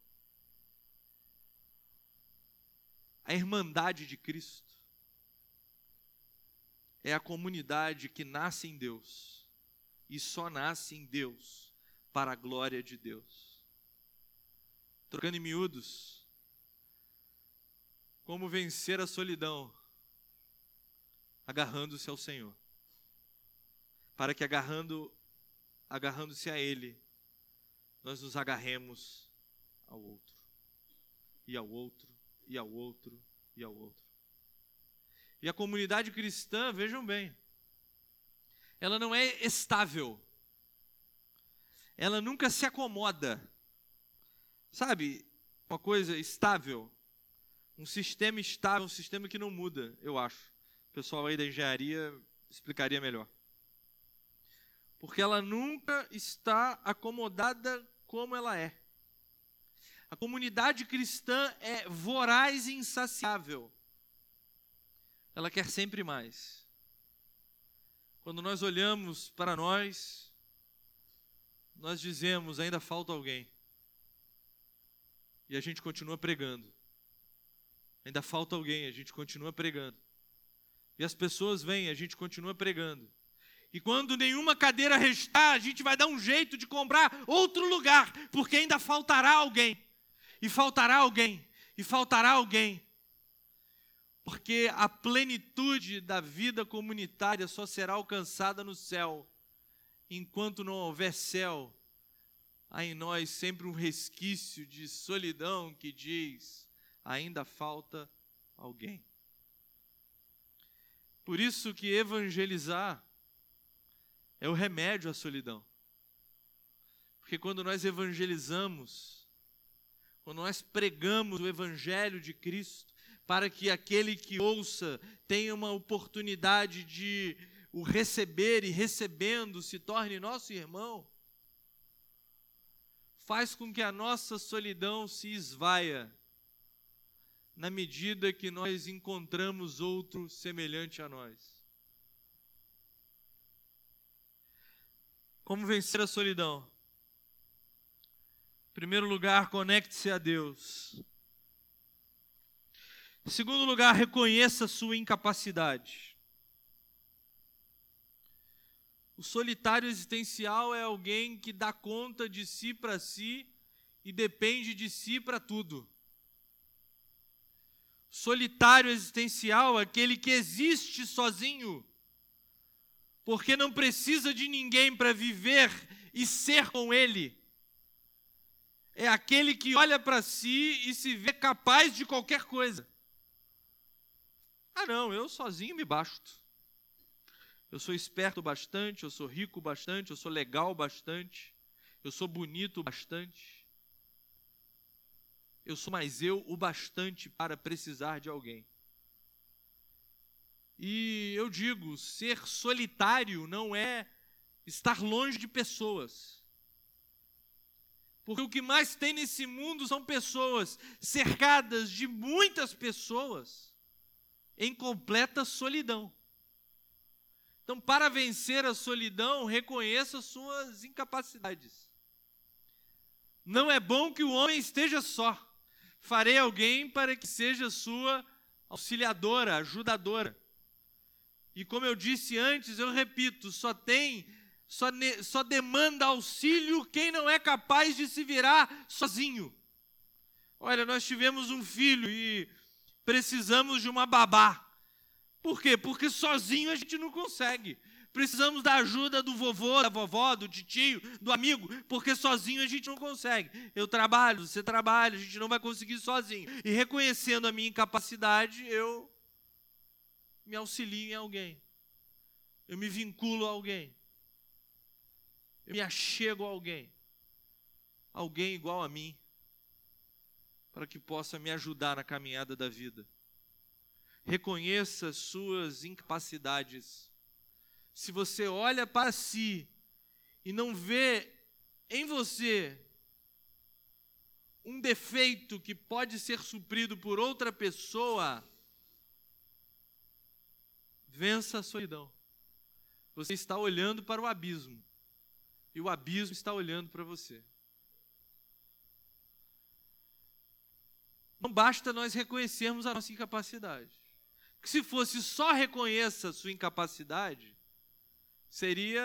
A 3.24 3.34
irmandade 3.34 4.06
de 4.06 4.16
Cristo 4.16 4.74
é 7.04 7.14
a 7.14 7.20
comunidade 7.20 8.08
que 8.08 8.24
nasce 8.24 8.66
em 8.66 8.76
Deus 8.76 9.46
e 10.08 10.18
só 10.18 10.50
nasce 10.50 10.96
em 10.96 11.06
Deus 11.06 11.69
para 12.12 12.32
a 12.32 12.36
glória 12.36 12.82
de 12.82 12.96
Deus. 12.96 13.60
Trocando 15.08 15.36
em 15.36 15.40
miúdos, 15.40 16.24
como 18.24 18.48
vencer 18.48 19.00
a 19.00 19.06
solidão? 19.06 19.74
agarrando-se 21.50 22.08
ao 22.08 22.16
Senhor. 22.16 22.54
Para 24.16 24.32
que 24.32 24.44
agarrando 24.44 25.12
agarrando-se 25.88 26.48
a 26.48 26.56
ele, 26.56 26.96
nós 28.04 28.22
nos 28.22 28.36
agarremos 28.36 29.28
ao 29.88 30.00
outro. 30.00 30.36
E 31.48 31.56
ao 31.56 31.68
outro, 31.68 32.08
e 32.46 32.56
ao 32.56 32.70
outro, 32.70 33.20
e 33.56 33.64
ao 33.64 33.74
outro. 33.74 34.06
E 35.42 35.48
a 35.48 35.52
comunidade 35.52 36.12
cristã, 36.12 36.72
vejam 36.72 37.04
bem, 37.04 37.36
ela 38.80 39.00
não 39.00 39.12
é 39.12 39.26
estável. 39.44 40.20
Ela 42.00 42.22
nunca 42.22 42.48
se 42.48 42.64
acomoda. 42.64 43.38
Sabe, 44.72 45.22
uma 45.68 45.78
coisa 45.78 46.16
estável, 46.16 46.90
um 47.76 47.84
sistema 47.84 48.40
estável, 48.40 48.86
um 48.86 48.88
sistema 48.88 49.28
que 49.28 49.38
não 49.38 49.50
muda, 49.50 49.94
eu 50.00 50.16
acho. 50.16 50.50
O 50.88 50.94
pessoal 50.94 51.26
aí 51.26 51.36
da 51.36 51.44
engenharia 51.44 52.10
explicaria 52.48 53.02
melhor. 53.02 53.28
Porque 54.98 55.20
ela 55.20 55.42
nunca 55.42 56.08
está 56.10 56.80
acomodada 56.84 57.86
como 58.06 58.34
ela 58.34 58.56
é. 58.56 58.74
A 60.10 60.16
comunidade 60.16 60.86
cristã 60.86 61.54
é 61.60 61.86
voraz 61.86 62.66
e 62.66 62.72
insaciável. 62.72 63.70
Ela 65.34 65.50
quer 65.50 65.68
sempre 65.68 66.02
mais. 66.02 66.66
Quando 68.22 68.40
nós 68.40 68.62
olhamos 68.62 69.28
para 69.32 69.54
nós, 69.54 70.29
nós 71.80 72.00
dizemos: 72.00 72.60
ainda 72.60 72.78
falta 72.78 73.12
alguém. 73.12 73.48
E 75.48 75.56
a 75.56 75.60
gente 75.60 75.82
continua 75.82 76.16
pregando. 76.16 76.72
Ainda 78.04 78.22
falta 78.22 78.54
alguém, 78.54 78.86
a 78.86 78.92
gente 78.92 79.12
continua 79.12 79.52
pregando. 79.52 79.96
E 80.98 81.04
as 81.04 81.14
pessoas 81.14 81.62
vêm, 81.62 81.88
a 81.88 81.94
gente 81.94 82.16
continua 82.16 82.54
pregando. 82.54 83.10
E 83.72 83.80
quando 83.80 84.16
nenhuma 84.16 84.56
cadeira 84.56 84.96
restar, 84.96 85.54
a 85.54 85.58
gente 85.58 85.82
vai 85.82 85.96
dar 85.96 86.06
um 86.06 86.18
jeito 86.18 86.56
de 86.56 86.66
comprar 86.66 87.24
outro 87.26 87.68
lugar, 87.68 88.12
porque 88.30 88.56
ainda 88.56 88.78
faltará 88.78 89.32
alguém. 89.32 89.78
E 90.42 90.48
faltará 90.48 90.96
alguém. 90.96 91.44
E 91.76 91.84
faltará 91.84 92.30
alguém. 92.30 92.84
Porque 94.24 94.70
a 94.74 94.88
plenitude 94.88 96.00
da 96.00 96.20
vida 96.20 96.64
comunitária 96.64 97.46
só 97.48 97.64
será 97.64 97.94
alcançada 97.94 98.62
no 98.62 98.74
céu. 98.74 99.28
Enquanto 100.10 100.64
não 100.64 100.72
houver 100.72 101.14
céu, 101.14 101.72
há 102.68 102.84
em 102.84 102.94
nós 102.94 103.30
sempre 103.30 103.68
um 103.68 103.72
resquício 103.72 104.66
de 104.66 104.88
solidão 104.88 105.72
que 105.72 105.92
diz: 105.92 106.66
ainda 107.04 107.44
falta 107.44 108.10
alguém. 108.56 109.00
Por 111.24 111.38
isso 111.38 111.72
que 111.72 111.92
evangelizar 111.92 113.04
é 114.40 114.48
o 114.48 114.52
remédio 114.52 115.08
à 115.08 115.14
solidão. 115.14 115.64
Porque 117.20 117.38
quando 117.38 117.62
nós 117.62 117.84
evangelizamos, 117.84 119.28
quando 120.24 120.38
nós 120.38 120.60
pregamos 120.60 121.40
o 121.40 121.46
evangelho 121.46 122.20
de 122.20 122.34
Cristo, 122.34 122.92
para 123.26 123.48
que 123.48 123.70
aquele 123.70 124.16
que 124.16 124.40
ouça 124.40 125.00
tenha 125.28 125.54
uma 125.54 125.70
oportunidade 125.70 126.82
de 126.82 127.36
o 127.72 127.82
receber 127.82 128.64
e 128.64 128.70
recebendo 128.70 129.62
se 129.62 129.78
torne 129.78 130.18
nosso 130.18 130.52
irmão, 130.52 131.08
faz 133.18 133.54
com 133.54 133.72
que 133.72 133.82
a 133.82 133.92
nossa 133.92 134.38
solidão 134.38 135.06
se 135.06 135.28
esvaia 135.28 136.12
na 137.54 137.70
medida 137.70 138.32
que 138.32 138.50
nós 138.50 138.88
encontramos 138.88 139.80
outro 139.80 140.28
semelhante 140.28 141.00
a 141.02 141.08
nós. 141.08 141.60
Como 145.44 145.66
vencer 145.66 146.00
a 146.00 146.06
solidão? 146.06 146.68
Em 148.70 148.72
primeiro 148.72 149.06
lugar, 149.06 149.50
conecte-se 149.50 150.10
a 150.10 150.16
Deus. 150.16 151.02
Em 153.26 153.30
segundo 153.30 153.64
lugar, 153.64 153.94
reconheça 153.94 154.66
sua 154.66 154.96
incapacidade. 154.96 156.09
O 159.20 159.22
solitário 159.22 159.86
existencial 159.86 160.74
é 160.74 160.80
alguém 160.80 161.36
que 161.36 161.52
dá 161.52 161.74
conta 161.74 162.26
de 162.26 162.46
si 162.46 162.72
para 162.72 162.98
si 162.98 163.46
e 164.02 164.10
depende 164.12 164.72
de 164.72 164.88
si 164.88 165.20
para 165.20 165.38
tudo. 165.38 165.86
Solitário 168.10 168.90
existencial 168.90 169.78
é 169.78 169.82
aquele 169.82 170.16
que 170.16 170.30
existe 170.30 171.06
sozinho 171.06 171.86
porque 173.22 173.58
não 173.58 173.70
precisa 173.70 174.32
de 174.32 174.48
ninguém 174.48 174.96
para 174.96 175.12
viver 175.12 175.70
e 176.14 176.26
ser 176.26 176.70
com 176.70 176.90
Ele. 176.90 177.38
É 178.94 179.06
aquele 179.06 179.54
que 179.54 179.76
olha 179.76 179.98
para 179.98 180.22
si 180.22 180.80
e 180.88 180.94
se 180.94 181.14
vê 181.14 181.34
capaz 181.34 181.94
de 181.94 182.06
qualquer 182.06 182.44
coisa. 182.44 182.88
Ah, 184.74 184.86
não, 184.86 185.12
eu 185.12 185.28
sozinho 185.28 185.76
me 185.76 185.84
basto. 185.84 186.40
Eu 187.70 187.78
sou 187.78 187.94
esperto 187.94 188.42
bastante, 188.42 189.04
eu 189.04 189.10
sou 189.10 189.26
rico 189.26 189.60
bastante, 189.60 190.10
eu 190.10 190.16
sou 190.16 190.30
legal 190.30 190.74
bastante, 190.74 191.54
eu 192.02 192.10
sou 192.10 192.26
bonito 192.26 192.82
bastante. 192.82 193.64
Eu 195.64 195.76
sou 195.76 195.92
mais 195.92 196.20
eu 196.20 196.42
o 196.48 196.56
bastante 196.56 197.30
para 197.30 197.56
precisar 197.56 198.18
de 198.18 198.28
alguém. 198.28 198.66
E 200.76 201.34
eu 201.36 201.48
digo, 201.48 201.96
ser 201.96 202.44
solitário 202.46 203.46
não 203.46 203.76
é 203.76 204.10
estar 204.66 205.00
longe 205.00 205.38
de 205.38 205.46
pessoas. 205.46 206.42
Porque 208.24 208.42
o 208.42 208.48
que 208.48 208.62
mais 208.62 208.96
tem 208.96 209.12
nesse 209.12 209.46
mundo 209.46 209.86
são 209.86 210.04
pessoas 210.04 210.78
cercadas 211.00 211.90
de 211.90 212.08
muitas 212.08 212.74
pessoas 212.74 213.74
em 214.56 214.74
completa 214.74 215.44
solidão. 215.44 216.12
Então, 217.70 217.80
para 217.80 218.08
vencer 218.08 218.66
a 218.66 218.74
solidão, 218.74 219.44
reconheça 219.44 220.20
suas 220.20 220.82
incapacidades. 220.82 221.88
Não 223.44 223.70
é 223.70 223.78
bom 223.78 224.12
que 224.12 224.24
o 224.24 224.32
homem 224.32 224.58
esteja 224.58 225.00
só. 225.00 225.38
Farei 226.00 226.36
alguém 226.36 226.90
para 226.90 227.14
que 227.14 227.28
seja 227.28 227.70
sua 227.70 228.26
auxiliadora, 228.68 229.58
ajudadora. 229.58 230.36
E 231.54 231.64
como 231.64 231.86
eu 231.86 231.94
disse 231.94 232.36
antes, 232.36 232.80
eu 232.80 232.90
repito, 232.90 233.52
só 233.52 233.72
tem, 233.72 234.26
só, 234.66 234.88
só 235.22 235.44
demanda 235.44 236.06
auxílio 236.06 236.84
quem 236.86 237.12
não 237.12 237.30
é 237.30 237.38
capaz 237.38 237.96
de 237.96 238.08
se 238.08 238.24
virar 238.24 238.84
sozinho. 238.88 239.56
Olha, 240.58 240.84
nós 240.84 241.06
tivemos 241.06 241.52
um 241.52 241.64
filho 241.64 242.10
e 242.10 242.48
precisamos 243.04 243.80
de 243.80 243.88
uma 243.88 244.06
babá. 244.06 244.69
Por 245.42 245.60
quê? 245.60 245.76
Porque 245.76 246.10
sozinho 246.10 246.70
a 246.70 246.76
gente 246.76 246.98
não 246.98 247.10
consegue. 247.10 247.78
Precisamos 248.12 248.62
da 248.62 248.74
ajuda 248.74 249.22
do 249.22 249.34
vovô, 249.36 249.80
da 249.82 249.88
vovó, 249.88 250.34
do 250.34 250.48
tio, 250.48 251.00
do 251.20 251.32
amigo, 251.32 251.68
porque 251.84 252.16
sozinho 252.16 252.62
a 252.62 252.66
gente 252.66 252.88
não 252.88 252.96
consegue. 252.96 253.50
Eu 253.74 253.86
trabalho, 253.86 254.46
você 254.46 254.62
trabalha, 254.62 255.16
a 255.16 255.20
gente 255.20 255.38
não 255.38 255.48
vai 255.48 255.60
conseguir 255.60 255.98
sozinho. 255.98 256.50
E 256.64 256.70
reconhecendo 256.70 257.46
a 257.46 257.52
minha 257.52 257.68
incapacidade, 257.68 258.66
eu 258.66 259.10
me 260.44 260.56
auxilio 260.56 261.12
em 261.12 261.14
alguém. 261.14 261.62
Eu 262.66 262.76
me 262.76 262.88
vinculo 262.88 263.46
a 263.46 263.50
alguém. 263.50 263.94
Eu 265.64 265.74
me 265.74 265.80
achego 265.80 266.44
a 266.44 266.48
alguém. 266.48 266.92
Alguém 268.12 268.54
igual 268.54 268.82
a 268.82 268.88
mim. 268.88 269.16
Para 270.72 270.86
que 270.86 270.98
possa 270.98 271.38
me 271.38 271.50
ajudar 271.52 271.96
na 271.96 272.02
caminhada 272.02 272.56
da 272.56 272.68
vida. 272.68 273.06
Reconheça 274.30 275.12
suas 275.12 275.84
incapacidades. 275.84 277.10
Se 277.92 278.12
você 278.12 278.46
olha 278.46 278.86
para 278.86 279.12
si 279.12 279.68
e 280.44 280.52
não 280.52 280.74
vê 280.74 281.30
em 281.88 282.06
você 282.06 282.80
um 284.64 284.80
defeito 284.80 285.60
que 285.60 285.74
pode 285.74 286.18
ser 286.18 286.40
suprido 286.40 286.96
por 286.96 287.18
outra 287.18 287.52
pessoa, 287.52 288.44
Vença 291.20 291.58
a 291.58 291.62
solidão. 291.62 292.10
Você 293.14 293.34
está 293.34 293.58
olhando 293.58 294.02
para 294.02 294.22
o 294.22 294.26
abismo. 294.26 294.82
E 295.74 295.80
o 295.80 295.88
abismo 295.88 296.32
está 296.32 296.52
olhando 296.52 296.88
para 296.88 297.04
você. 297.04 297.44
Não 301.38 301.52
basta 301.52 301.92
nós 301.92 302.14
reconhecermos 302.14 302.86
a 302.86 302.94
nossa 302.94 303.12
incapacidade. 303.12 303.99
Porque 304.60 304.68
se 304.68 304.82
fosse 304.82 305.22
só 305.22 305.52
reconheça 305.52 306.34
sua 306.34 306.52
incapacidade, 306.52 307.56
seria 308.46 309.02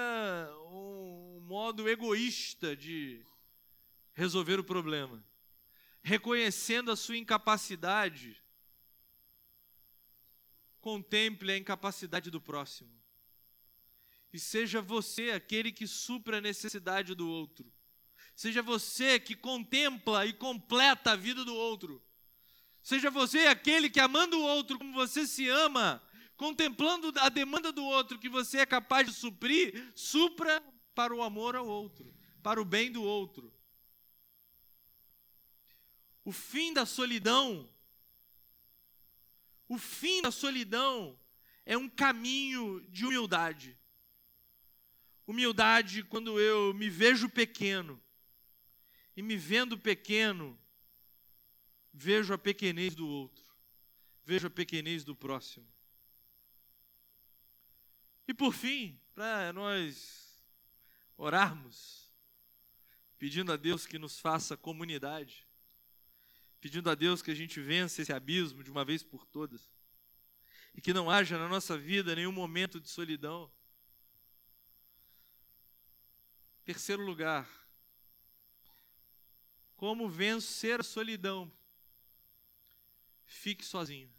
um 0.70 1.40
modo 1.40 1.88
egoísta 1.88 2.76
de 2.76 3.26
resolver 4.14 4.60
o 4.60 4.64
problema. 4.66 5.24
Reconhecendo 6.04 6.92
a 6.92 6.96
sua 6.98 7.16
incapacidade, 7.16 8.38
contemple 10.82 11.54
a 11.54 11.58
incapacidade 11.58 12.30
do 12.30 12.42
próximo. 12.42 12.92
E 14.34 14.38
seja 14.38 14.82
você 14.82 15.32
aquele 15.32 15.72
que 15.72 15.88
supra 15.88 16.40
a 16.40 16.42
necessidade 16.42 17.16
do 17.16 17.30
outro. 17.30 17.72
Seja 18.36 18.62
você 18.62 19.22
que 19.22 19.38
contempla 19.38 20.26
e 20.26 20.34
completa 20.34 21.12
a 21.12 21.16
vida 21.16 21.46
do 21.46 21.56
outro. 21.56 22.05
Seja 22.86 23.10
você 23.10 23.48
aquele 23.48 23.90
que, 23.90 24.00
amando 24.00 24.38
o 24.38 24.44
outro 24.44 24.78
como 24.78 24.94
você 24.94 25.26
se 25.26 25.50
ama, 25.50 26.00
contemplando 26.38 27.12
a 27.20 27.30
demanda 27.30 27.72
do 27.72 27.84
outro 27.84 28.20
que 28.20 28.30
você 28.30 28.60
é 28.60 28.66
capaz 28.66 29.08
de 29.08 29.14
suprir, 29.16 29.92
supra 29.96 30.64
para 30.94 31.12
o 31.12 31.24
amor 31.24 31.56
ao 31.56 31.66
outro, 31.66 32.16
para 32.44 32.62
o 32.62 32.64
bem 32.64 32.92
do 32.92 33.02
outro. 33.02 33.52
O 36.24 36.32
fim 36.32 36.74
da 36.74 36.86
solidão, 36.86 37.68
o 39.68 39.80
fim 39.80 40.22
da 40.22 40.30
solidão 40.30 41.20
é 41.66 41.76
um 41.76 41.90
caminho 41.90 42.86
de 42.92 43.04
humildade. 43.04 43.76
Humildade 45.26 46.04
quando 46.04 46.40
eu 46.40 46.72
me 46.72 46.88
vejo 46.88 47.28
pequeno, 47.28 48.00
e 49.18 49.24
me 49.24 49.36
vendo 49.36 49.76
pequeno, 49.76 50.56
vejo 51.96 52.34
a 52.34 52.38
pequenez 52.38 52.94
do 52.94 53.08
outro, 53.08 53.46
vejo 54.26 54.48
a 54.48 54.50
pequenez 54.50 55.04
do 55.04 55.16
próximo. 55.16 55.66
E 58.28 58.34
por 58.34 58.54
fim, 58.54 59.00
para 59.14 59.54
nós 59.54 60.44
orarmos, 61.16 62.12
pedindo 63.18 63.52
a 63.52 63.56
Deus 63.56 63.86
que 63.86 63.98
nos 63.98 64.20
faça 64.20 64.58
comunidade, 64.58 65.48
pedindo 66.60 66.90
a 66.90 66.96
Deus 66.96 67.22
que 67.22 67.32
a 67.32 67.36
gente 67.36 67.62
vença 67.62 68.02
esse 68.02 68.12
abismo 68.12 68.62
de 68.62 68.70
uma 68.70 68.84
vez 68.84 69.02
por 69.02 69.26
todas, 69.26 69.72
e 70.74 70.82
que 70.82 70.94
não 70.94 71.10
haja 71.10 71.38
na 71.38 71.48
nossa 71.48 71.78
vida 71.78 72.14
nenhum 72.14 72.34
momento 72.34 72.82
de 72.82 72.90
solidão. 72.90 73.50
Terceiro 76.66 77.06
lugar, 77.06 77.48
como 79.78 80.10
vencer 80.10 80.82
a 80.82 80.84
solidão? 80.84 81.50
Fique 83.26 83.66
sozinho. 83.66 84.14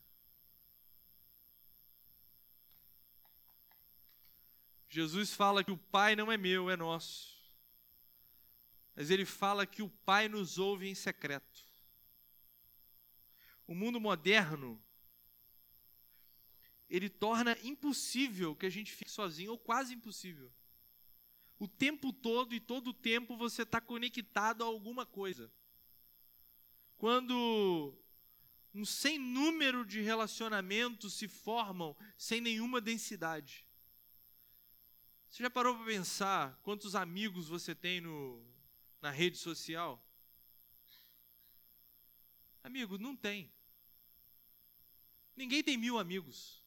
Jesus 4.88 5.32
fala 5.32 5.62
que 5.62 5.70
o 5.70 5.76
Pai 5.76 6.16
não 6.16 6.30
é 6.32 6.36
meu, 6.36 6.70
é 6.70 6.76
nosso. 6.76 7.36
Mas 8.94 9.10
ele 9.10 9.26
fala 9.26 9.66
que 9.66 9.82
o 9.82 9.90
Pai 9.90 10.28
nos 10.28 10.58
ouve 10.58 10.88
em 10.88 10.94
secreto. 10.94 11.66
O 13.66 13.74
mundo 13.74 14.00
moderno 14.00 14.82
ele 16.88 17.08
torna 17.08 17.58
impossível 17.62 18.54
que 18.54 18.64
a 18.64 18.70
gente 18.70 18.92
fique 18.92 19.10
sozinho, 19.10 19.50
ou 19.50 19.58
quase 19.58 19.92
impossível. 19.92 20.52
O 21.58 21.66
tempo 21.66 22.12
todo 22.12 22.54
e 22.54 22.60
todo 22.60 22.88
o 22.88 22.94
tempo 22.94 23.36
você 23.36 23.62
está 23.62 23.80
conectado 23.80 24.62
a 24.62 24.66
alguma 24.66 25.04
coisa. 25.04 25.52
Quando 26.96 27.98
um 28.76 28.84
sem 28.84 29.18
número 29.18 29.86
de 29.86 30.02
relacionamentos 30.02 31.14
se 31.14 31.26
formam 31.26 31.96
sem 32.18 32.42
nenhuma 32.42 32.78
densidade. 32.78 33.64
Você 35.30 35.42
já 35.42 35.48
parou 35.48 35.74
para 35.74 35.86
pensar 35.86 36.60
quantos 36.62 36.94
amigos 36.94 37.48
você 37.48 37.74
tem 37.74 38.02
no, 38.02 38.46
na 39.00 39.10
rede 39.10 39.38
social? 39.38 40.02
Amigo, 42.62 42.98
não 42.98 43.16
tem. 43.16 43.50
Ninguém 45.34 45.62
tem 45.62 45.78
mil 45.78 45.98
amigos. 45.98 46.62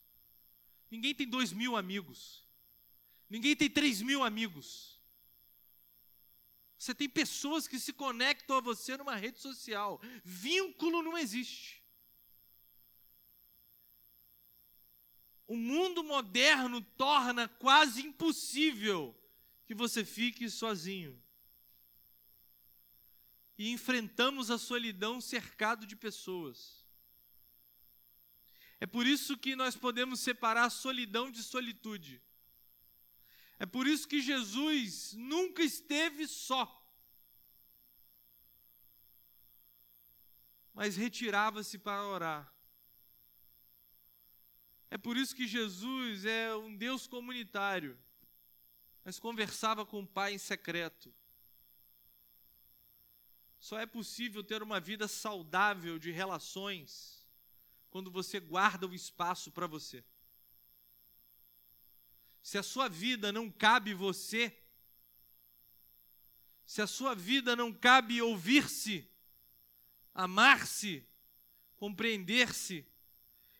Ninguém 0.89 1.13
tem 1.13 1.29
dois 1.29 1.53
mil 1.53 1.75
amigos. 1.77 2.43
Ninguém 3.29 3.55
tem 3.55 3.69
três 3.69 4.01
mil 4.01 4.23
amigos. 4.23 4.99
Você 6.75 6.95
tem 6.95 7.07
pessoas 7.07 7.67
que 7.67 7.77
se 7.77 7.93
conectam 7.93 8.57
a 8.57 8.61
você 8.61 8.97
numa 8.97 9.15
rede 9.15 9.39
social. 9.39 10.01
Vínculo 10.23 11.03
não 11.03 11.15
existe. 11.15 11.78
O 15.49 15.57
mundo 15.57 16.03
moderno 16.03 16.79
torna 16.79 17.47
quase 17.47 18.05
impossível 18.05 19.19
que 19.65 19.73
você 19.73 20.05
fique 20.05 20.47
sozinho. 20.47 21.19
E 23.57 23.71
enfrentamos 23.71 24.51
a 24.51 24.59
solidão 24.59 25.19
cercado 25.19 25.87
de 25.87 25.95
pessoas. 25.95 26.85
É 28.79 28.85
por 28.85 29.07
isso 29.07 29.35
que 29.35 29.55
nós 29.55 29.75
podemos 29.75 30.19
separar 30.19 30.69
solidão 30.69 31.31
de 31.31 31.41
solitude. 31.41 32.21
É 33.57 33.65
por 33.65 33.87
isso 33.87 34.07
que 34.07 34.21
Jesus 34.21 35.13
nunca 35.13 35.63
esteve 35.63 36.27
só. 36.27 36.63
Mas 40.75 40.95
retirava-se 40.95 41.79
para 41.79 42.05
orar. 42.05 42.58
É 44.91 44.97
por 44.97 45.17
isso 45.17 45.35
que 45.35 45.47
Jesus 45.47 46.25
é 46.25 46.55
um 46.55 46.75
Deus 46.75 47.05
comunitário, 47.07 47.97
mas 49.03 49.19
conversava 49.19 49.85
com 49.85 50.01
o 50.01 50.07
Pai 50.07 50.33
em 50.33 50.37
secreto. 50.37 51.13
Só 53.59 53.77
é 53.77 53.85
possível 53.85 54.43
ter 54.43 54.63
uma 54.63 54.79
vida 54.79 55.07
saudável 55.07 55.99
de 55.99 56.11
relações 56.11 57.25
quando 57.89 58.09
você 58.09 58.39
guarda 58.39 58.87
o 58.87 58.93
espaço 58.93 59.51
para 59.51 59.67
você. 59.67 60.03
Se 62.41 62.57
a 62.57 62.63
sua 62.63 62.87
vida 62.87 63.31
não 63.31 63.51
cabe 63.51 63.93
você, 63.93 64.57
se 66.65 66.81
a 66.81 66.87
sua 66.87 67.13
vida 67.13 67.55
não 67.55 67.73
cabe 67.73 68.21
ouvir-se, 68.21 69.07
amar-se, 70.13 71.05
compreender-se 71.77 72.87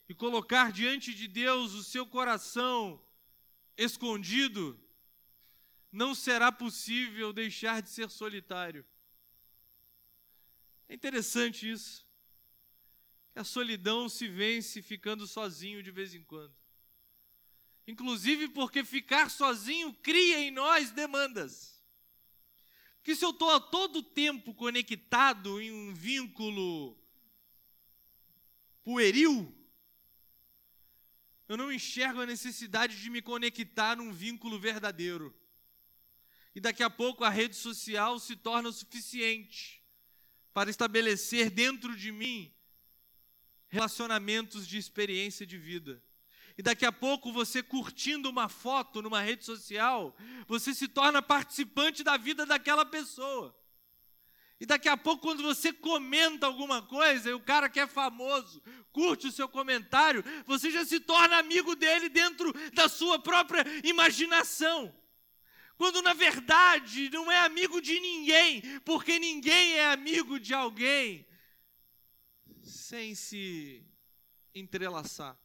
e 0.09 0.15
colocar 0.15 0.71
diante 0.71 1.13
de 1.13 1.27
Deus 1.27 1.75
o 1.75 1.83
seu 1.83 2.03
coração 2.03 2.99
escondido, 3.77 4.77
não 5.91 6.15
será 6.15 6.51
possível 6.51 7.31
deixar 7.31 7.79
de 7.79 7.89
ser 7.89 8.09
solitário. 8.09 8.83
É 10.89 10.95
interessante 10.95 11.69
isso. 11.69 12.03
A 13.35 13.43
solidão 13.43 14.09
se 14.09 14.27
vence 14.27 14.81
ficando 14.81 15.27
sozinho 15.27 15.83
de 15.83 15.91
vez 15.91 16.15
em 16.15 16.23
quando. 16.23 16.55
Inclusive 17.87 18.49
porque 18.49 18.83
ficar 18.83 19.29
sozinho 19.29 19.93
cria 19.93 20.39
em 20.39 20.49
nós 20.49 20.89
demandas. 20.89 21.79
Que 23.03 23.15
se 23.15 23.23
eu 23.23 23.29
estou 23.29 23.51
a 23.51 23.59
todo 23.59 24.01
tempo 24.01 24.55
conectado 24.55 25.61
em 25.61 25.71
um 25.71 25.93
vínculo 25.93 26.97
pueril, 28.83 29.55
eu 31.49 31.57
não 31.57 31.73
enxergo 31.73 32.21
a 32.21 32.27
necessidade 32.27 33.01
de 33.01 33.09
me 33.09 33.23
conectar 33.23 33.97
num 33.97 34.13
vínculo 34.13 34.59
verdadeiro. 34.59 35.35
E 36.53 36.59
daqui 36.59 36.83
a 36.83 36.91
pouco 36.91 37.23
a 37.23 37.29
rede 37.29 37.55
social 37.55 38.19
se 38.19 38.35
torna 38.35 38.71
suficiente 38.71 39.83
para 40.53 40.69
estabelecer 40.69 41.49
dentro 41.49 41.95
de 41.95 42.11
mim 42.11 42.53
relacionamentos 43.67 44.67
de 44.67 44.77
experiência 44.77 45.43
de 45.43 45.57
vida. 45.57 46.03
E 46.55 46.61
daqui 46.61 46.85
a 46.85 46.91
pouco 46.91 47.31
você 47.31 47.63
curtindo 47.63 48.29
uma 48.29 48.47
foto 48.47 49.01
numa 49.01 49.21
rede 49.21 49.43
social, 49.43 50.15
você 50.47 50.71
se 50.71 50.87
torna 50.87 51.19
participante 51.19 52.03
da 52.03 52.15
vida 52.15 52.45
daquela 52.45 52.85
pessoa. 52.85 53.58
E 54.59 54.65
daqui 54.65 54.89
a 54.89 54.97
pouco, 54.97 55.21
quando 55.21 55.41
você 55.41 55.71
comenta 55.71 56.45
alguma 56.45 56.81
coisa 56.81 57.29
e 57.29 57.33
o 57.33 57.39
cara 57.39 57.69
que 57.69 57.79
é 57.79 57.87
famoso 57.87 58.61
curte 58.91 59.27
o 59.27 59.31
seu 59.31 59.47
comentário, 59.47 60.23
você 60.45 60.69
já 60.69 60.83
se 60.85 60.99
torna 60.99 61.37
amigo 61.37 61.75
dele 61.75 62.09
dentro 62.09 62.51
da 62.73 62.89
sua 62.89 63.17
própria 63.17 63.63
imaginação. 63.85 64.93
Quando 65.77 66.01
na 66.01 66.13
verdade 66.13 67.09
não 67.09 67.31
é 67.31 67.39
amigo 67.39 67.81
de 67.81 67.97
ninguém, 68.01 68.61
porque 68.81 69.17
ninguém 69.17 69.75
é 69.75 69.93
amigo 69.93 70.37
de 70.37 70.53
alguém 70.53 71.25
sem 72.61 73.15
se 73.15 73.87
entrelaçar. 74.53 75.39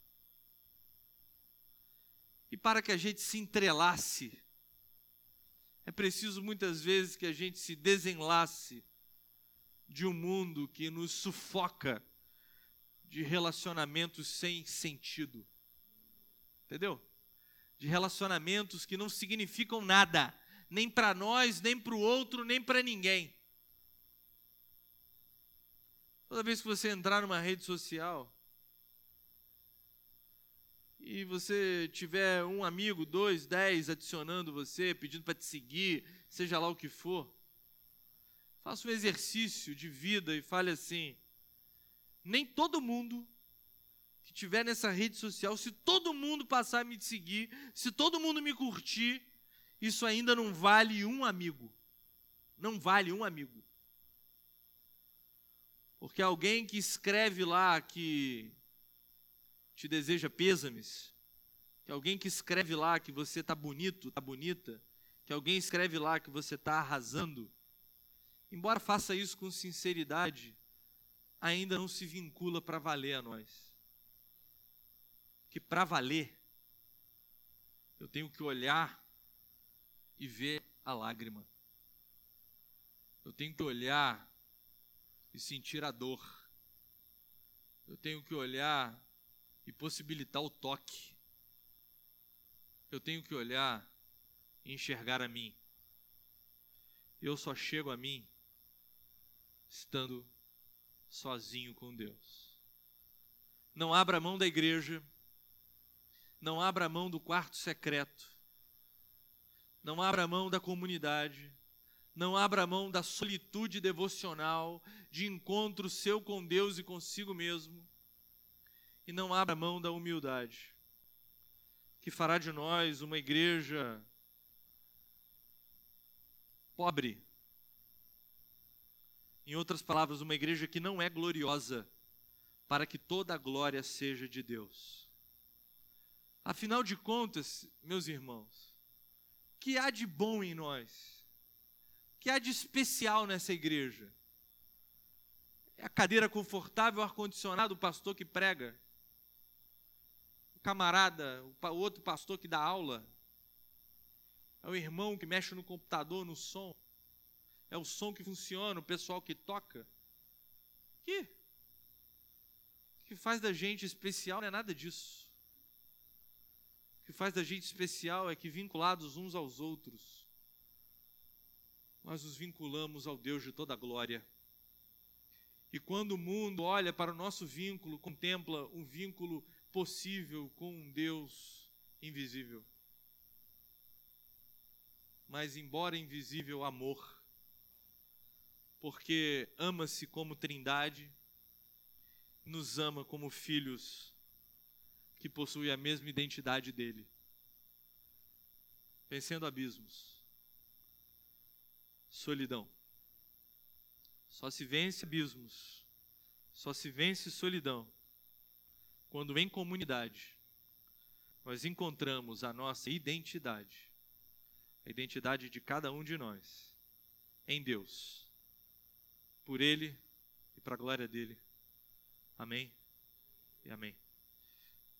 E 2.50 2.56
para 2.56 2.82
que 2.82 2.90
a 2.90 2.96
gente 2.96 3.20
se 3.20 3.38
entrelace, 3.38 4.42
é 5.86 5.92
preciso 5.92 6.42
muitas 6.42 6.82
vezes 6.82 7.14
que 7.14 7.26
a 7.26 7.32
gente 7.32 7.60
se 7.60 7.76
desenlace 7.76 8.82
de 9.94 10.04
um 10.04 10.12
mundo 10.12 10.66
que 10.66 10.90
nos 10.90 11.12
sufoca 11.12 12.02
de 13.04 13.22
relacionamentos 13.22 14.26
sem 14.26 14.66
sentido. 14.66 15.46
Entendeu? 16.64 17.00
De 17.78 17.86
relacionamentos 17.86 18.84
que 18.84 18.96
não 18.96 19.08
significam 19.08 19.80
nada, 19.80 20.36
nem 20.68 20.90
para 20.90 21.14
nós, 21.14 21.60
nem 21.60 21.78
para 21.78 21.94
o 21.94 22.00
outro, 22.00 22.44
nem 22.44 22.60
para 22.60 22.82
ninguém. 22.82 23.32
Toda 26.28 26.42
vez 26.42 26.60
que 26.60 26.66
você 26.66 26.88
entrar 26.88 27.22
numa 27.22 27.38
rede 27.38 27.62
social, 27.62 28.34
e 30.98 31.24
você 31.24 31.88
tiver 31.92 32.42
um 32.44 32.64
amigo, 32.64 33.06
dois, 33.06 33.46
dez 33.46 33.88
adicionando 33.88 34.52
você, 34.52 34.92
pedindo 34.92 35.22
para 35.22 35.34
te 35.34 35.44
seguir, 35.44 36.04
seja 36.28 36.58
lá 36.58 36.66
o 36.66 36.74
que 36.74 36.88
for, 36.88 37.32
faça 38.64 38.88
um 38.88 38.90
exercício 38.90 39.74
de 39.74 39.90
vida 39.90 40.34
e 40.34 40.40
fale 40.40 40.70
assim: 40.70 41.14
nem 42.24 42.46
todo 42.46 42.80
mundo 42.80 43.28
que 44.22 44.32
tiver 44.32 44.64
nessa 44.64 44.90
rede 44.90 45.18
social, 45.18 45.54
se 45.54 45.70
todo 45.70 46.14
mundo 46.14 46.46
passar 46.46 46.80
a 46.80 46.84
me 46.84 46.98
seguir, 46.98 47.50
se 47.74 47.92
todo 47.92 48.18
mundo 48.18 48.40
me 48.40 48.54
curtir, 48.54 49.22
isso 49.78 50.06
ainda 50.06 50.34
não 50.34 50.52
vale 50.54 51.04
um 51.04 51.26
amigo. 51.26 51.70
Não 52.56 52.80
vale 52.80 53.12
um 53.12 53.22
amigo. 53.22 53.62
Porque 56.00 56.22
alguém 56.22 56.64
que 56.64 56.78
escreve 56.78 57.44
lá 57.44 57.82
que 57.82 58.50
te 59.76 59.86
deseja 59.86 60.30
pêsames, 60.30 61.12
que 61.84 61.92
alguém 61.92 62.16
que 62.16 62.28
escreve 62.28 62.74
lá 62.74 62.98
que 62.98 63.12
você 63.12 63.40
está 63.40 63.54
bonito, 63.54 64.08
está 64.08 64.22
bonita, 64.22 64.80
que 65.26 65.32
alguém 65.34 65.58
escreve 65.58 65.98
lá 65.98 66.18
que 66.18 66.30
você 66.30 66.54
está 66.54 66.74
arrasando, 66.74 67.50
embora 68.50 68.80
faça 68.80 69.14
isso 69.14 69.36
com 69.36 69.50
sinceridade, 69.50 70.56
ainda 71.40 71.76
não 71.76 71.88
se 71.88 72.06
vincula 72.06 72.60
para 72.62 72.78
valer 72.78 73.14
a 73.14 73.22
nós. 73.22 73.72
Que 75.50 75.60
para 75.60 75.84
valer, 75.84 76.34
eu 78.00 78.08
tenho 78.08 78.30
que 78.30 78.42
olhar 78.42 79.02
e 80.18 80.26
ver 80.26 80.62
a 80.84 80.92
lágrima. 80.92 81.46
Eu 83.24 83.32
tenho 83.32 83.54
que 83.54 83.62
olhar 83.62 84.28
e 85.32 85.40
sentir 85.40 85.84
a 85.84 85.90
dor. 85.90 86.22
Eu 87.86 87.96
tenho 87.96 88.22
que 88.22 88.34
olhar 88.34 88.98
e 89.66 89.72
possibilitar 89.72 90.42
o 90.42 90.50
toque. 90.50 91.14
Eu 92.90 93.00
tenho 93.00 93.22
que 93.22 93.34
olhar 93.34 93.86
e 94.64 94.72
enxergar 94.72 95.20
a 95.20 95.28
mim. 95.28 95.54
Eu 97.20 97.36
só 97.36 97.54
chego 97.54 97.90
a 97.90 97.96
mim 97.96 98.26
estando 99.74 100.24
sozinho 101.08 101.74
com 101.74 101.94
Deus. 101.94 102.56
Não 103.74 103.92
abra 103.92 104.20
mão 104.20 104.38
da 104.38 104.46
igreja, 104.46 105.02
não 106.40 106.60
abra 106.60 106.88
mão 106.88 107.10
do 107.10 107.18
quarto 107.18 107.56
secreto, 107.56 108.32
não 109.82 110.00
abra 110.00 110.28
mão 110.28 110.48
da 110.48 110.60
comunidade, 110.60 111.52
não 112.14 112.36
abra 112.36 112.68
mão 112.68 112.88
da 112.88 113.02
solitude 113.02 113.80
devocional, 113.80 114.80
de 115.10 115.26
encontro 115.26 115.90
seu 115.90 116.22
com 116.22 116.46
Deus 116.46 116.78
e 116.78 116.84
consigo 116.84 117.34
mesmo, 117.34 117.84
e 119.04 119.12
não 119.12 119.34
abra 119.34 119.56
mão 119.56 119.80
da 119.80 119.90
humildade, 119.90 120.72
que 122.00 122.12
fará 122.12 122.38
de 122.38 122.52
nós 122.52 123.00
uma 123.02 123.18
igreja 123.18 124.00
pobre. 126.76 127.23
Em 129.46 129.54
outras 129.54 129.82
palavras, 129.82 130.20
uma 130.20 130.34
igreja 130.34 130.66
que 130.66 130.80
não 130.80 131.00
é 131.00 131.08
gloriosa, 131.08 131.88
para 132.66 132.86
que 132.86 132.98
toda 132.98 133.34
a 133.34 133.38
glória 133.38 133.82
seja 133.82 134.28
de 134.28 134.42
Deus. 134.42 135.08
Afinal 136.44 136.82
de 136.82 136.96
contas, 136.96 137.68
meus 137.82 138.08
irmãos, 138.08 138.74
que 139.60 139.78
há 139.78 139.90
de 139.90 140.06
bom 140.06 140.42
em 140.42 140.54
nós? 140.54 141.14
que 142.24 142.30
há 142.30 142.38
de 142.38 142.48
especial 142.48 143.26
nessa 143.26 143.52
igreja? 143.52 144.10
É 145.76 145.84
a 145.84 145.90
cadeira 145.90 146.26
confortável, 146.26 147.00
o 147.00 147.02
ar-condicionado, 147.02 147.74
o 147.74 147.76
pastor 147.76 148.14
que 148.14 148.24
prega, 148.24 148.74
o 150.54 150.60
camarada, 150.60 151.44
o 151.44 151.76
outro 151.76 152.02
pastor 152.02 152.38
que 152.38 152.48
dá 152.48 152.58
aula, 152.58 153.06
é 154.62 154.68
o 154.70 154.74
irmão 154.74 155.18
que 155.18 155.26
mexe 155.26 155.54
no 155.54 155.62
computador, 155.62 156.24
no 156.24 156.34
som, 156.34 156.74
é 157.74 157.76
o 157.76 157.84
som 157.84 158.14
que 158.14 158.22
funciona, 158.22 158.78
o 158.78 158.82
pessoal 158.84 159.20
que 159.20 159.34
toca. 159.34 159.84
Que? 161.02 161.22
O 163.00 163.04
que 163.04 163.16
faz 163.16 163.40
da 163.40 163.52
gente 163.52 163.84
especial 163.84 164.40
não 164.40 164.46
é 164.46 164.50
nada 164.50 164.72
disso. 164.72 165.28
O 167.00 167.06
que 167.06 167.12
faz 167.12 167.34
da 167.34 167.42
gente 167.42 167.64
especial 167.64 168.30
é 168.30 168.36
que 168.36 168.48
vinculados 168.48 169.16
uns 169.16 169.34
aos 169.34 169.58
outros, 169.58 170.24
nós 172.04 172.22
nos 172.22 172.36
vinculamos 172.36 173.08
ao 173.08 173.18
Deus 173.18 173.42
de 173.42 173.50
toda 173.50 173.74
glória. 173.74 174.24
E 175.72 175.80
quando 175.80 176.12
o 176.12 176.18
mundo 176.18 176.62
olha 176.62 176.92
para 176.92 177.10
o 177.10 177.16
nosso 177.16 177.44
vínculo, 177.44 177.98
contempla 177.98 178.68
um 178.68 178.84
vínculo 178.84 179.44
possível 179.72 180.48
com 180.54 180.72
um 180.72 180.92
Deus 180.92 181.68
invisível. 182.00 182.64
Mas, 185.26 185.56
embora 185.56 185.96
invisível, 185.96 186.62
amor, 186.62 187.13
porque 188.84 189.48
ama-se 189.56 190.06
como 190.06 190.36
trindade, 190.36 191.10
nos 192.44 192.78
ama 192.78 193.02
como 193.02 193.30
filhos 193.30 194.12
que 195.16 195.26
possuem 195.26 195.70
a 195.70 195.76
mesma 195.78 196.10
identidade 196.10 196.70
dele. 196.70 197.08
Vencendo 199.08 199.46
abismos 199.46 200.22
solidão. 202.10 202.70
Só 204.28 204.50
se 204.50 204.66
vence 204.66 205.06
abismos, 205.06 205.82
só 206.52 206.74
se 206.74 206.90
vence 206.90 207.30
solidão 207.30 207.90
quando 209.08 209.38
em 209.38 209.48
comunidade 209.48 210.36
nós 211.42 211.64
encontramos 211.64 212.44
a 212.44 212.52
nossa 212.52 212.90
identidade, 212.90 213.90
a 214.84 214.90
identidade 214.90 215.48
de 215.48 215.58
cada 215.58 215.90
um 215.90 216.04
de 216.04 216.18
nós 216.18 216.76
em 217.48 217.62
Deus, 217.62 218.23
por 219.44 219.60
Ele 219.60 219.96
e 220.56 220.60
para 220.60 220.74
a 220.74 220.78
glória 220.78 221.06
dele. 221.06 221.38
Amém 222.38 222.72
e 223.64 223.70
amém. 223.70 224.03